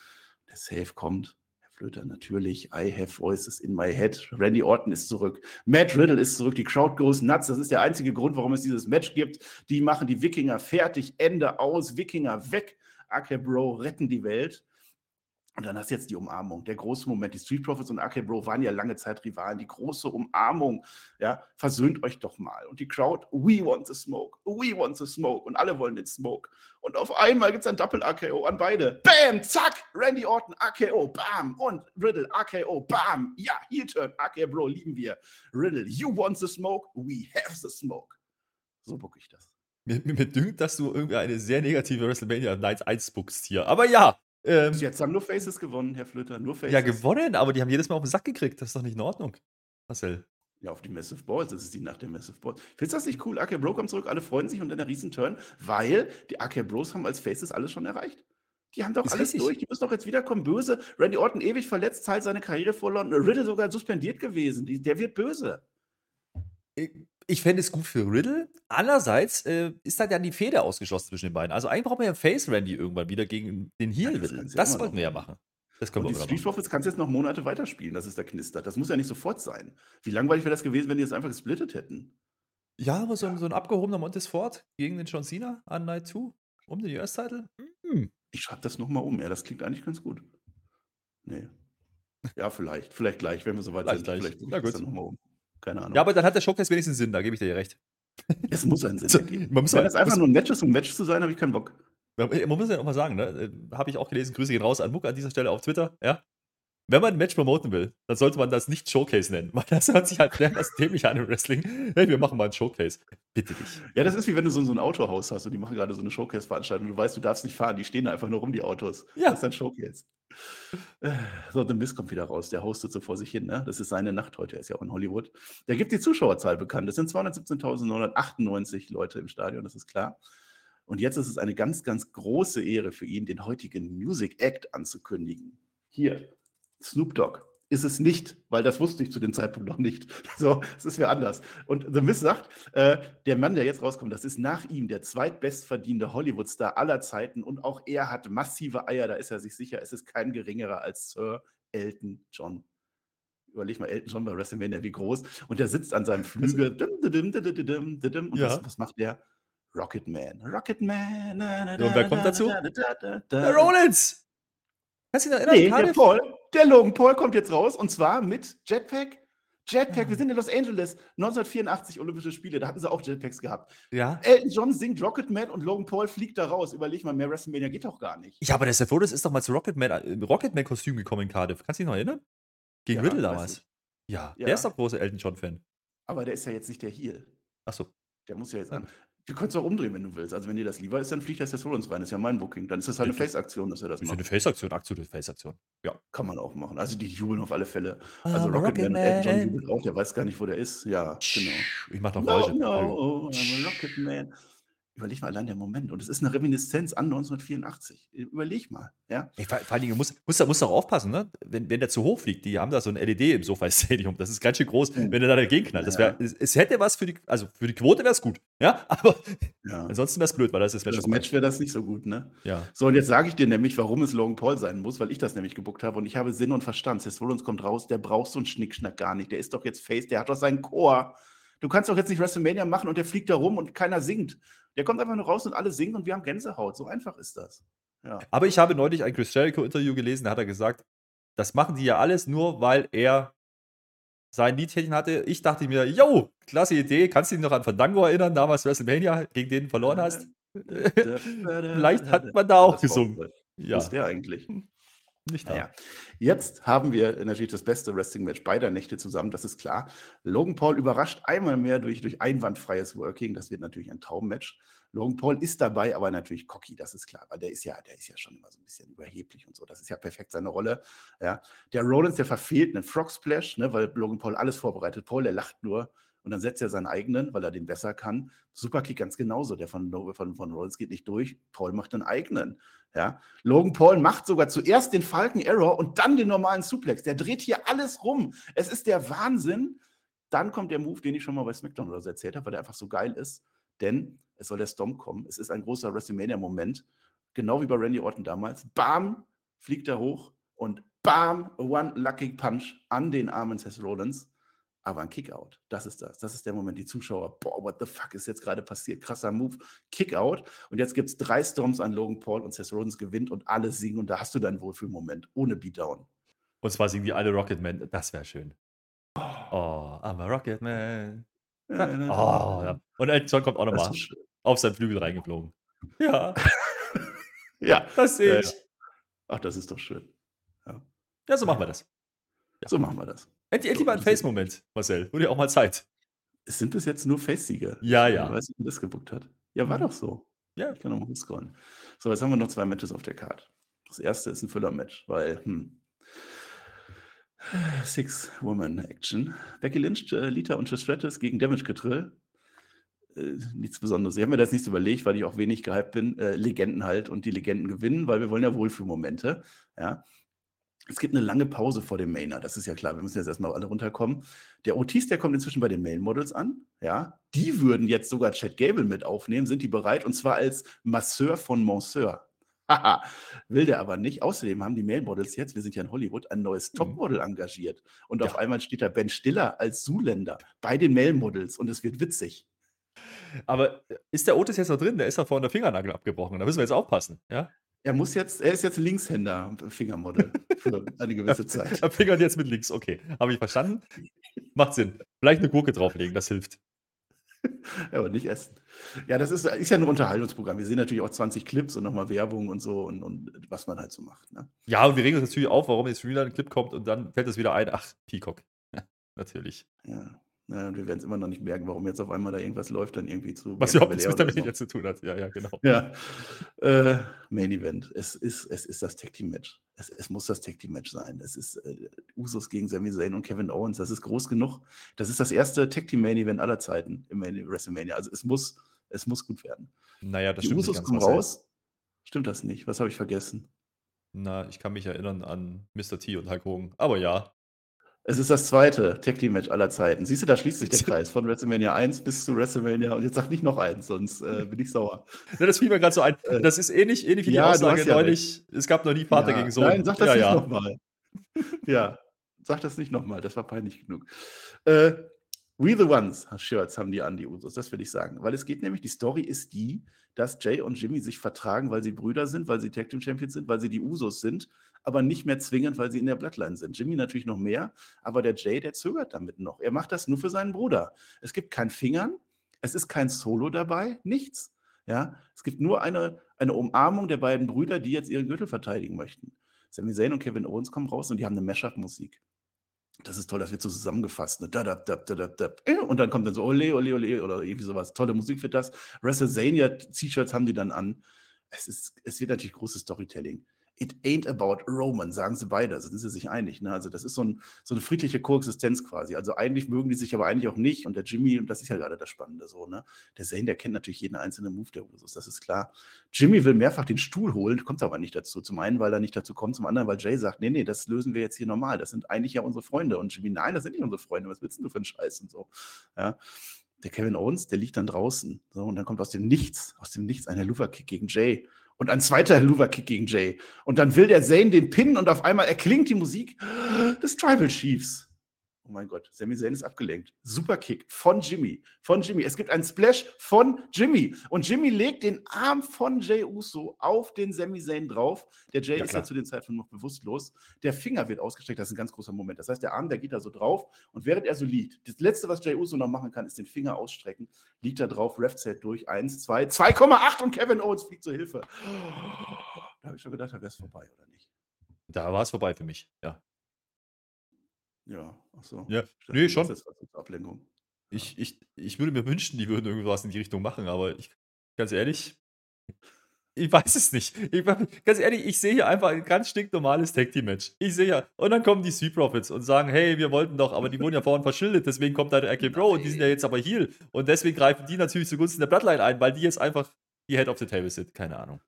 [0.49, 1.37] Der Save kommt.
[1.61, 2.71] Herr Flöter, natürlich.
[2.75, 4.29] I have voices in my head.
[4.33, 5.41] Randy Orton ist zurück.
[5.67, 6.55] Matt Riddle ist zurück.
[6.55, 7.47] Die Crowd goes nuts.
[7.47, 9.45] Das ist der einzige Grund, warum es dieses Match gibt.
[9.69, 11.15] Die machen die Wikinger fertig.
[11.19, 11.97] Ende aus.
[11.97, 12.77] Wikinger weg.
[13.09, 14.65] Ake Bro retten die Welt.
[15.59, 17.35] Und dann hast du jetzt die Umarmung, der große Moment.
[17.35, 19.59] Die Street Profits und AK Bro waren ja lange Zeit Rivalen.
[19.59, 20.87] Die große Umarmung,
[21.19, 22.65] ja, versöhnt euch doch mal.
[22.67, 25.45] Und die Crowd, we want the smoke, we want the smoke.
[25.45, 26.49] Und alle wollen den Smoke.
[26.81, 29.03] Und auf einmal gibt es ein Doppel-AKO an beide.
[29.03, 31.59] Bam, zack, Randy Orton, AKO, bam.
[31.59, 33.35] Und Riddle, AKO, bam.
[33.37, 35.19] Ja, Heel-Turn, AK Bro, lieben wir.
[35.53, 38.15] Riddle, you want the smoke, we have the smoke.
[38.85, 39.51] So bucke ich das.
[39.85, 43.67] Mir, mir, mir dünkt, dass du irgendwie eine sehr negative WrestleMania Night 1 buchst hier.
[43.67, 46.73] Aber ja, ähm, Jetzt haben nur Faces gewonnen, Herr Flöter, nur Faces.
[46.73, 48.61] Ja, gewonnen, aber die haben jedes Mal auf den Sack gekriegt.
[48.61, 49.37] Das ist doch nicht in Ordnung,
[49.89, 50.25] Marcel.
[50.61, 51.53] Ja, auf die Massive Balls.
[51.53, 52.61] Das ist die Nacht der Massive Balls.
[52.77, 53.39] Findest du das nicht cool?
[53.39, 56.95] AK Bro kommt zurück, alle freuen sich und dann der Riesenturn, weil die AK Bros
[56.95, 58.19] haben als Faces alles schon erreicht.
[58.75, 59.59] Die haben doch ist alles durch.
[59.59, 60.45] Die müssen doch jetzt wiederkommen.
[60.45, 60.81] Böse.
[60.99, 63.13] Randy Orton ewig verletzt, Teil seine Karriere verloren.
[63.13, 64.67] Riddle sogar suspendiert gewesen.
[64.83, 65.63] der wird böse
[67.29, 68.49] ich fände es gut für Riddle.
[68.69, 71.53] Andererseits äh, ist da dann die Feder ausgeschlossen zwischen den beiden.
[71.53, 74.45] Also eigentlich brauchen wir ja Face Randy irgendwann wieder gegen den Heel ja, Riddle.
[74.45, 75.37] Das, das wollten wir ja machen.
[75.79, 78.15] Das können und wir die Street Profits kannst du jetzt noch Monate weiterspielen, dass es
[78.15, 78.67] da knistert.
[78.67, 79.77] Das muss ja nicht sofort sein.
[80.03, 82.17] Wie langweilig wäre das gewesen, wenn die es einfach gesplittet hätten?
[82.81, 83.33] Ja, aber so, ja.
[83.33, 86.33] Ein, so ein abgehobener Montesfort gegen den John Cena an Night 2
[86.67, 87.47] um den US-Title?
[87.87, 88.11] Hm.
[88.31, 89.21] Ich schreibe das nochmal um.
[89.21, 90.23] Ja, das klingt eigentlich ganz gut.
[91.25, 91.47] Nee.
[92.37, 92.93] Ja, vielleicht.
[92.93, 94.21] Vielleicht gleich, wenn wir soweit vielleicht sind.
[94.21, 94.35] Gleich.
[94.35, 94.75] Vielleicht Na gut.
[94.75, 95.19] Das nochmal um.
[95.61, 95.95] Keine Ahnung.
[95.95, 97.77] Ja, aber dann hat der Showcase wenigstens Sinn, da gebe ich dir recht.
[98.51, 99.49] Es muss einen Sinn ergeben.
[99.55, 101.23] man muss Wenn das einfach muss- nur ein Match ist, um ein Match zu sein,
[101.23, 101.73] habe ich keinen Bock.
[102.17, 103.25] Man man muss ja auch mal sagen, ne?
[103.29, 105.97] äh, Habe ich auch gelesen, Grüße gehen raus an Muck an dieser Stelle auf Twitter,
[106.03, 106.23] ja.
[106.91, 109.89] Wenn man ein Match promoten will, dann sollte man das nicht Showcase nennen, weil das
[109.89, 111.93] hört sich halt sehr dämlich an im Wrestling.
[111.95, 112.99] Hey, wir machen mal ein Showcase.
[113.35, 113.83] Bitte dich.
[113.95, 115.93] Ja, das ist wie wenn du so, so ein Autohaus hast und die machen gerade
[115.93, 118.41] so eine Showcase-Veranstaltung und du weißt, du darfst nicht fahren, die stehen da einfach nur
[118.41, 119.05] rum, die Autos.
[119.17, 119.29] Ja.
[119.31, 120.05] Das ist ein Showcase.
[121.53, 123.63] So, The Miz kommt wieder raus, der hostet so vor sich hin, ne?
[123.67, 125.31] Das ist seine Nacht heute, er ist ja auch in Hollywood.
[125.67, 126.89] Der gibt die Zuschauerzahl bekannt.
[126.89, 130.19] Es sind 217.998 Leute im Stadion, das ist klar.
[130.87, 134.75] Und jetzt ist es eine ganz, ganz große Ehre für ihn, den heutigen Music Act
[134.75, 135.59] anzukündigen.
[135.91, 136.29] Hier,
[136.83, 137.41] Snoop Dogg.
[137.71, 140.07] Ist es nicht, weil das wusste ich zu dem Zeitpunkt noch nicht.
[140.39, 141.43] So, es ist mir anders.
[141.67, 145.03] Und The Miz sagt, äh, der Mann, der jetzt rauskommt, das ist nach ihm der
[145.03, 149.83] zweitbestverdienende Hollywood-Star aller Zeiten und auch er hat massive Eier, da ist er sich sicher,
[149.83, 151.43] es ist kein geringerer als Sir
[151.73, 152.65] Elton John.
[153.53, 155.23] Überleg mal, Elton John bei WrestleMania, wie groß.
[155.49, 156.71] Und der sitzt an seinem Flügel.
[156.81, 158.47] Und Ja.
[158.47, 159.21] was, was macht der?
[159.75, 160.41] Rocket Man.
[160.43, 161.37] Rocket Man.
[161.37, 162.49] Na, na, und wer kommt da, dazu?
[162.49, 163.55] da, da, da, da, Der.
[163.55, 164.25] Rollins!
[165.13, 165.85] Kannst du dich noch Nee, erinnern?
[165.87, 165.93] der?
[165.93, 169.19] Paul, der Logan Paul kommt jetzt raus und zwar mit Jetpack.
[169.71, 170.09] Jetpack, Ja.
[170.09, 173.71] wir sind in Los Angeles, 1984 Olympische Spiele, da hatten sie auch Jetpacks gehabt.
[173.93, 174.19] Ja.
[174.23, 176.73] Elton John singt Rocket Man und Logan Paul fliegt da raus.
[176.73, 178.39] Überleg mal, mehr WrestleMania geht doch gar nicht.
[178.47, 181.63] Ja, aber der Seth Rollins ist doch mal zu Rocketman, äh, Rocketman-Kostüm gekommen in Cardiff.
[181.65, 182.21] Kannst du dich noch erinnern?
[182.87, 183.63] Gegen Ja, Riddle damals.
[184.11, 184.47] Ja, Ja.
[184.47, 185.63] der ist doch großer Elton John-Fan.
[186.07, 187.27] Aber der ist ja jetzt nicht der Heel.
[187.67, 187.87] Achso.
[188.27, 188.89] Der muss ja jetzt an.
[189.29, 190.33] Du kannst auch umdrehen, wenn du willst.
[190.33, 192.01] Also wenn dir das lieber ist, dann fliegt das jetzt Rollins rein.
[192.01, 192.67] Das ist ja mein Booking.
[192.67, 194.19] Dann ist das halt eine Ja, Face-Aktion, dass er das Ist ja macht.
[194.21, 195.55] eine Face-Aktion, absolute Face-Aktion.
[196.13, 196.79] Kann man auch machen.
[196.79, 197.99] Also die jubeln auf alle Fälle.
[198.25, 199.53] I'm Also a Rocket Man, Elton John Rocketman.
[199.55, 199.83] jubelt auch.
[199.83, 200.85] Der weiß gar nicht, wo der ist.
[200.87, 201.51] Ja, genau.
[201.91, 202.55] Ich mach noch No, Geräusche.
[202.55, 204.35] no, I'm a Rocket Man.
[204.99, 205.93] Überleg mal allein der Moment.
[205.93, 208.09] Und es ist eine Reminiszenz an 1984.
[208.13, 208.91] Überleg mal.
[209.09, 209.31] Ja?
[209.47, 211.31] Vor, allen Dingen, muss, muss, muss auch aufpassen, ne?
[211.47, 212.45] wenn, wenn der zu hoch fliegt.
[212.45, 214.17] Die haben da so ein LED im SoFi-Stadium.
[214.17, 215.13] Das ist ganz schön groß, Mhm.
[215.13, 215.87] wenn er da dagegen knallt.
[215.87, 216.25] Das wär, Ja.
[216.25, 218.41] es, es hätte was für die, also für die Quote wäre es gut.
[218.61, 219.15] Ja, aber
[219.65, 219.87] ja.
[219.87, 221.27] ansonsten wäre es blöd, weil das ist Für das Match.
[221.27, 222.33] Match wäre das nicht so gut, ne?
[222.43, 222.65] Ja.
[222.75, 225.19] So, und jetzt sage ich dir nämlich, warum es Logan Paul sein muss, weil ich
[225.19, 227.03] das nämlich gebuckt habe und ich habe Sinn und Verstand.
[227.03, 229.31] Seth Rollins kommt raus, der braucht so einen Schnickschnack gar nicht.
[229.31, 231.15] Der ist doch jetzt Face, der hat doch seinen Chor.
[231.61, 234.39] Du kannst doch jetzt nicht WrestleMania machen und der fliegt da rum und keiner singt.
[234.79, 236.77] Der kommt einfach nur raus und alle singen und wir haben Gänsehaut.
[236.77, 237.65] So einfach ist das.
[238.05, 238.21] Ja.
[238.31, 240.85] Aber ich habe neulich ein Chris Jericho-Interview gelesen, da hat er gesagt,
[241.37, 243.35] das machen die ja alles nur, weil er
[244.31, 245.25] sein Liedchen hatte.
[245.27, 247.09] Ich dachte mir, yo, klasse Idee.
[247.09, 250.29] Kannst du dich noch an Fandango erinnern, damals WrestleMania, gegen den du verloren hast?
[250.55, 253.31] Vielleicht hat man da auch gesungen.
[253.57, 254.49] Ja, Was der eigentlich?
[255.33, 255.53] Nicht da.
[255.53, 255.71] Naja,
[256.19, 259.91] jetzt haben wir natürlich das beste Wrestling-Match beider Nächte zusammen, das ist klar.
[260.25, 263.35] Logan Paul überrascht einmal mehr durch, durch einwandfreies Working.
[263.35, 264.59] Das wird natürlich ein Traummatch.
[264.93, 267.95] Logan Paul ist dabei, aber natürlich cocky, das ist klar, weil der ist ja, der
[267.95, 269.65] ist ja schon immer so ein bisschen überheblich und so.
[269.65, 270.83] Das ist ja perfekt seine Rolle.
[271.21, 271.43] Ja.
[271.73, 275.05] Der Rollins, der verfehlt einen Frog Splash, ne, weil Logan Paul alles vorbereitet.
[275.05, 275.91] Paul, der lacht nur
[276.23, 278.31] und dann setzt er seinen eigenen, weil er den besser kann.
[278.53, 279.57] Superkick ganz genauso.
[279.57, 281.39] Der von, von, von Rollins geht nicht durch.
[281.53, 282.61] Paul macht einen eigenen.
[282.95, 283.21] Ja.
[283.43, 287.03] Logan Paul macht sogar zuerst den Falcon Error und dann den normalen Suplex.
[287.03, 288.35] Der dreht hier alles rum.
[288.55, 289.81] Es ist der Wahnsinn.
[290.31, 292.51] Dann kommt der Move, den ich schon mal bei SmackDown oder so erzählt habe, weil
[292.53, 293.45] der einfach so geil ist.
[293.81, 295.27] Denn es soll der Storm kommen.
[295.29, 296.85] Es ist ein großer WrestleMania-Moment.
[297.35, 298.67] Genau wie bei Randy Orton damals.
[298.75, 299.25] Bam,
[299.59, 304.29] fliegt er hoch und bam, one lucky punch an den armen Seth Rollins.
[304.85, 305.61] Aber ein Kickout.
[305.69, 306.19] Das ist das.
[306.19, 306.79] Das ist der Moment.
[306.79, 309.03] Die Zuschauer, boah, what the fuck ist jetzt gerade passiert?
[309.03, 309.59] Krasser Move.
[309.91, 310.45] Kickout.
[310.71, 313.71] Und jetzt gibt es drei Storms an Logan Paul und Seth Rollins gewinnt und alle
[313.71, 313.99] singen.
[313.99, 315.29] Und da hast du deinen Wohlfühlmoment.
[315.35, 316.07] Ohne Beatdown.
[316.61, 317.89] Und zwar singen die alle Rocketman.
[317.91, 318.55] Das wäre schön.
[319.17, 321.27] Oh, I'm a Rocketman.
[321.71, 321.75] Oh,
[322.65, 322.81] ja.
[322.99, 323.93] Und Elton John kommt auch nochmal
[324.43, 325.53] auf seinen Flügel reingeflogen.
[326.01, 326.35] Ja,
[327.61, 327.87] Ja.
[327.95, 328.55] das sehe Ja, ich.
[329.29, 330.13] Ach, das ist doch schön.
[331.29, 331.87] Ja, so machen wir das.
[332.67, 333.29] So machen wir das.
[333.51, 335.13] Endlich, endlich mal ein Face-Moment, Marcel.
[335.13, 335.87] Wurde ja auch mal Zeit.
[336.45, 337.79] Es sind bis jetzt nur Face-Sieger.
[337.83, 338.31] Ja, Ich ja.
[338.31, 339.29] weiß nicht, wer das gebuckt hat.
[339.55, 340.27] Ja, war doch so.
[340.55, 340.73] Ja.
[340.73, 341.57] Ich kann noch mal scrollen.
[341.99, 343.45] So, jetzt haben wir noch zwei Matches auf der Karte.
[343.87, 345.81] Das erste ist ein Füller-Match, weil, hm.
[347.85, 349.35] Six-Woman-Action.
[349.61, 352.13] Becky Lynch, äh, Lita und Trish Stratus gegen Damage Control.
[353.17, 354.17] Äh, nichts Besonderes.
[354.17, 356.19] Ich habe mir das nicht überlegt, weil ich auch wenig gehypt bin.
[356.19, 359.43] Äh, Legenden halt und die Legenden gewinnen, weil wir wollen ja Wohlfühlmomente.
[359.79, 360.05] Ja.
[360.91, 362.97] Es gibt eine lange Pause vor dem Mainer, das ist ja klar.
[362.97, 364.25] Wir müssen jetzt erstmal alle runterkommen.
[364.65, 366.63] Der Otis, der kommt inzwischen bei den Male Models an.
[366.81, 369.47] Ja, die würden jetzt sogar Chad Gable mit aufnehmen.
[369.47, 370.05] Sind die bereit?
[370.07, 372.25] Und zwar als Masseur von Monsieur.
[372.71, 373.03] Haha,
[373.49, 374.23] will der aber nicht.
[374.23, 376.79] Außerdem haben die Male Models jetzt, wir sind ja in Hollywood, ein neues Mhm.
[376.79, 377.83] Topmodel engagiert.
[378.09, 378.39] Und auf Ja.
[378.39, 382.47] einmal steht da Ben Stiller als Zuländer bei den Male Models und es wird witzig.
[383.47, 384.97] Aber ist der Otis jetzt noch drin?
[384.99, 386.39] Der ist ja vorhin der Fingernagel abgebrochen.
[386.39, 387.21] Da müssen wir jetzt aufpassen.
[387.31, 387.51] Ja?
[387.89, 391.81] Er muss jetzt, er ist jetzt Linkshänder, Fingermodel für eine gewisse Zeit.
[391.81, 393.01] Er fingert jetzt mit links, okay.
[393.19, 393.81] Habe ich verstanden.
[394.53, 394.99] Macht Sinn.
[395.21, 396.59] Vielleicht eine Gurke drauflegen, das hilft.
[397.93, 398.57] Ja, aber nicht essen.
[399.07, 400.59] Ja, das ist, ist ja ein Unterhaltungsprogramm.
[400.59, 403.79] Wir sehen natürlich auch 20 Clips und nochmal Werbung und so und, und was man
[403.79, 404.33] halt so macht.
[404.33, 404.51] Ne?
[404.67, 407.13] Ja, und wir regen uns natürlich auf, warum jetzt wieder ein Clip kommt und dann
[407.13, 408.43] fällt es wieder ein, ach, Peacock.
[408.75, 408.83] Ja,
[409.15, 409.67] natürlich.
[409.87, 410.21] Ja.
[410.51, 412.97] Ja, wir werden es immer noch nicht merken, warum jetzt auf einmal da irgendwas läuft,
[412.97, 413.61] dann irgendwie zu.
[413.61, 415.03] Was überhaupt nichts mit der Main Event zu tun hat.
[415.03, 415.51] Ja, ja, genau.
[415.63, 415.93] Ja.
[416.63, 417.93] Äh, Main Event.
[417.95, 419.61] Es ist, es ist das Tag Team Match.
[419.77, 421.21] Es, es muss das Tag Team Match sein.
[421.23, 423.77] Es ist äh, Usos gegen Sami Zayn und Kevin Owens.
[423.77, 424.61] Das ist groß genug.
[424.97, 427.95] Das ist das erste Tag Team Main Event aller Zeiten im WrestleMania.
[427.95, 428.57] Also es muss,
[428.89, 429.71] es muss gut werden.
[430.01, 430.61] Naja, das Die stimmt.
[430.61, 431.45] Usos kommen raus.
[432.05, 432.67] Stimmt das nicht?
[432.67, 433.51] Was habe ich vergessen?
[434.15, 435.99] Na, ich kann mich erinnern an Mr.
[435.99, 436.75] T und Hulk Hogan.
[436.79, 437.35] Aber ja,
[438.09, 440.07] es ist das zweite Tag Team Match aller Zeiten.
[440.07, 443.17] Siehst du, da schließt sich der Kreis von WrestleMania 1 bis zu WrestleMania und jetzt
[443.17, 445.05] sag nicht noch eins, sonst äh, bin ich sauer.
[445.39, 446.17] Ja, das fiel mir gerade so ein.
[446.23, 448.47] Äh, das ist ähnlich, ähnlich wie ja, die Aussage ja neulich.
[448.51, 449.65] Es gab noch nie Vater gegen Sohn.
[449.65, 450.81] Nein, sag das ja, nicht nochmal.
[451.67, 451.99] ja,
[452.43, 454.07] sag das nicht nochmal, das war peinlich genug.
[454.65, 454.93] Äh,
[455.59, 458.23] We the Ones Shirts haben die an, die Usos, das will ich sagen.
[458.23, 461.83] Weil es geht nämlich, die Story ist die, dass Jay und Jimmy sich vertragen, weil
[461.83, 464.49] sie Brüder sind, weil sie Tag Team Champions sind, weil sie die Usos sind,
[464.83, 466.79] aber nicht mehr zwingend, weil sie in der Bloodline sind.
[466.79, 469.61] Jimmy natürlich noch mehr, aber der Jay, der zögert damit noch.
[469.61, 470.93] Er macht das nur für seinen Bruder.
[471.21, 472.17] Es gibt kein Fingern,
[472.61, 474.53] es ist kein Solo dabei, nichts.
[474.87, 478.97] Ja, es gibt nur eine, eine Umarmung der beiden Brüder, die jetzt ihren Gürtel verteidigen
[478.97, 479.37] möchten.
[479.71, 482.23] Sami Zayn und Kevin Owens kommen raus und die haben eine Mashup-Musik.
[483.05, 484.41] Das ist toll, das wird so zusammengefasst.
[484.41, 484.49] Ne?
[484.49, 487.43] Da, da, da, da, da, äh, Und dann kommt dann so Ole, Ole, Ole oder
[487.43, 487.93] irgendwie sowas.
[487.93, 488.73] Tolle Musik wird das.
[489.03, 491.05] WrestleMania-T-Shirts haben die dann an.
[491.51, 493.47] Es, ist, es wird natürlich großes Storytelling.
[493.81, 496.61] It ain't about Roman, sagen sie beide, sind sie sich einig.
[496.61, 496.73] Ne?
[496.73, 499.15] Also das ist so, ein, so eine friedliche Koexistenz quasi.
[499.15, 500.87] Also eigentlich mögen die sich aber eigentlich auch nicht.
[500.87, 502.85] Und der Jimmy, und das ist ja gerade das Spannende so, ne?
[503.17, 505.73] Der Zane, der kennt natürlich jeden einzelnen Move der Usos, das ist klar.
[506.13, 508.41] Jimmy will mehrfach den Stuhl holen, kommt aber nicht dazu.
[508.41, 510.89] Zum einen, weil er nicht dazu kommt, zum anderen, weil Jay sagt, nee, nee, das
[510.89, 511.79] lösen wir jetzt hier normal.
[511.79, 512.99] Das sind eigentlich ja unsere Freunde.
[512.99, 514.29] Und Jimmy, nein, das sind nicht unsere Freunde.
[514.29, 515.49] Was willst du für einen Scheiß und so?
[515.97, 516.19] Ja.
[516.85, 518.41] Der Kevin Owens, der liegt dann draußen.
[518.51, 521.91] So, und dann kommt aus dem Nichts, aus dem Nichts ein Helluva-Kick gegen Jay und
[521.91, 523.39] ein zweiter Helluva-Kick gegen Jay.
[523.65, 526.37] Und dann will der Zane den pinnen und auf einmal erklingt die Musik
[527.03, 528.08] des Tribal Chiefs.
[528.69, 530.13] Oh mein Gott, Sami Zayn ist abgelenkt.
[530.23, 531.63] Super Kick von Jimmy.
[531.81, 532.23] Von Jimmy.
[532.25, 534.15] Es gibt einen Splash von Jimmy.
[534.29, 538.27] Und Jimmy legt den Arm von Jay Uso auf den Sami Zayn drauf.
[538.53, 540.35] Der Jay Ja, ist ja zu dem Zeitpunkt noch bewusstlos.
[540.63, 541.59] Der Finger wird ausgestreckt.
[541.59, 542.39] Das ist ein ganz großer Moment.
[542.39, 543.65] Das heißt, der Arm, der geht da so drauf.
[543.93, 546.47] Und während er so liegt, das Letzte, was Jay Uso noch machen kann, ist den
[546.47, 547.27] Finger ausstrecken.
[547.63, 548.87] Liegt da drauf, Ref zählt durch.
[548.87, 551.41] Eins, zwei, 2,8 und Kevin Owens fliegt zur Hilfe.
[552.83, 554.29] Da habe ich schon gedacht, da wäre es vorbei, oder nicht?
[554.89, 555.89] Da war es vorbei für mich.
[556.03, 556.23] Ja.
[557.89, 558.67] Ja, ach so.
[558.69, 559.49] Ja, dachte, nee, schon.
[559.49, 560.47] was zur Ablenkung.
[560.91, 564.11] Ich, ich, ich würde mir wünschen, die würden irgendwas in die Richtung machen, aber ich,
[564.57, 565.19] ganz ehrlich,
[566.35, 567.17] ich weiß es nicht.
[567.33, 567.45] Ich,
[567.85, 570.53] ganz ehrlich, ich sehe hier einfach ein ganz stinknormales Tag Team Match.
[570.59, 573.53] Ich sehe ja, und dann kommen die Street Profits und sagen, hey, wir wollten doch,
[573.53, 576.01] aber die wurden ja vorhin verschildert, deswegen kommt da der RK Bro und die sind
[576.01, 576.71] ja jetzt aber Heal.
[576.93, 579.73] Und deswegen greifen die natürlich zugunsten der Bloodline ein, weil die jetzt einfach
[580.09, 580.95] die Head of the Table sind.
[580.95, 581.41] Keine Ahnung.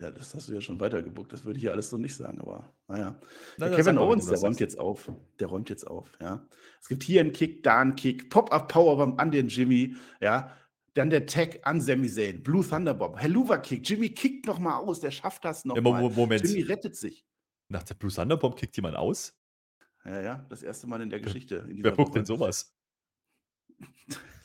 [0.00, 1.30] Ja, das hast du ja schon weitergebuckt.
[1.32, 3.20] Das würde ich hier alles so nicht sagen, aber naja.
[3.58, 5.12] Na, Der Kevin Owens, der räumt jetzt auf.
[5.38, 6.46] Der räumt jetzt auf, ja.
[6.80, 10.56] Es gibt hier einen Kick, da einen Kick, Pop-Up-Powerbomb an den Jimmy, ja.
[10.94, 13.88] Dann der Tag an Sami Zayn, Blue Thunderbomb, Helluva-Kick.
[13.88, 16.00] Jimmy kickt nochmal aus, der schafft das Ja, nochmal.
[16.02, 16.42] Mo- Moment.
[16.44, 17.24] Jimmy rettet sich.
[17.68, 19.38] Nach der Blue Thunderbomb kickt jemand aus?
[20.04, 21.66] Ja, ja, das erste Mal in der Geschichte.
[21.68, 22.74] In Wer guckt denn sowas?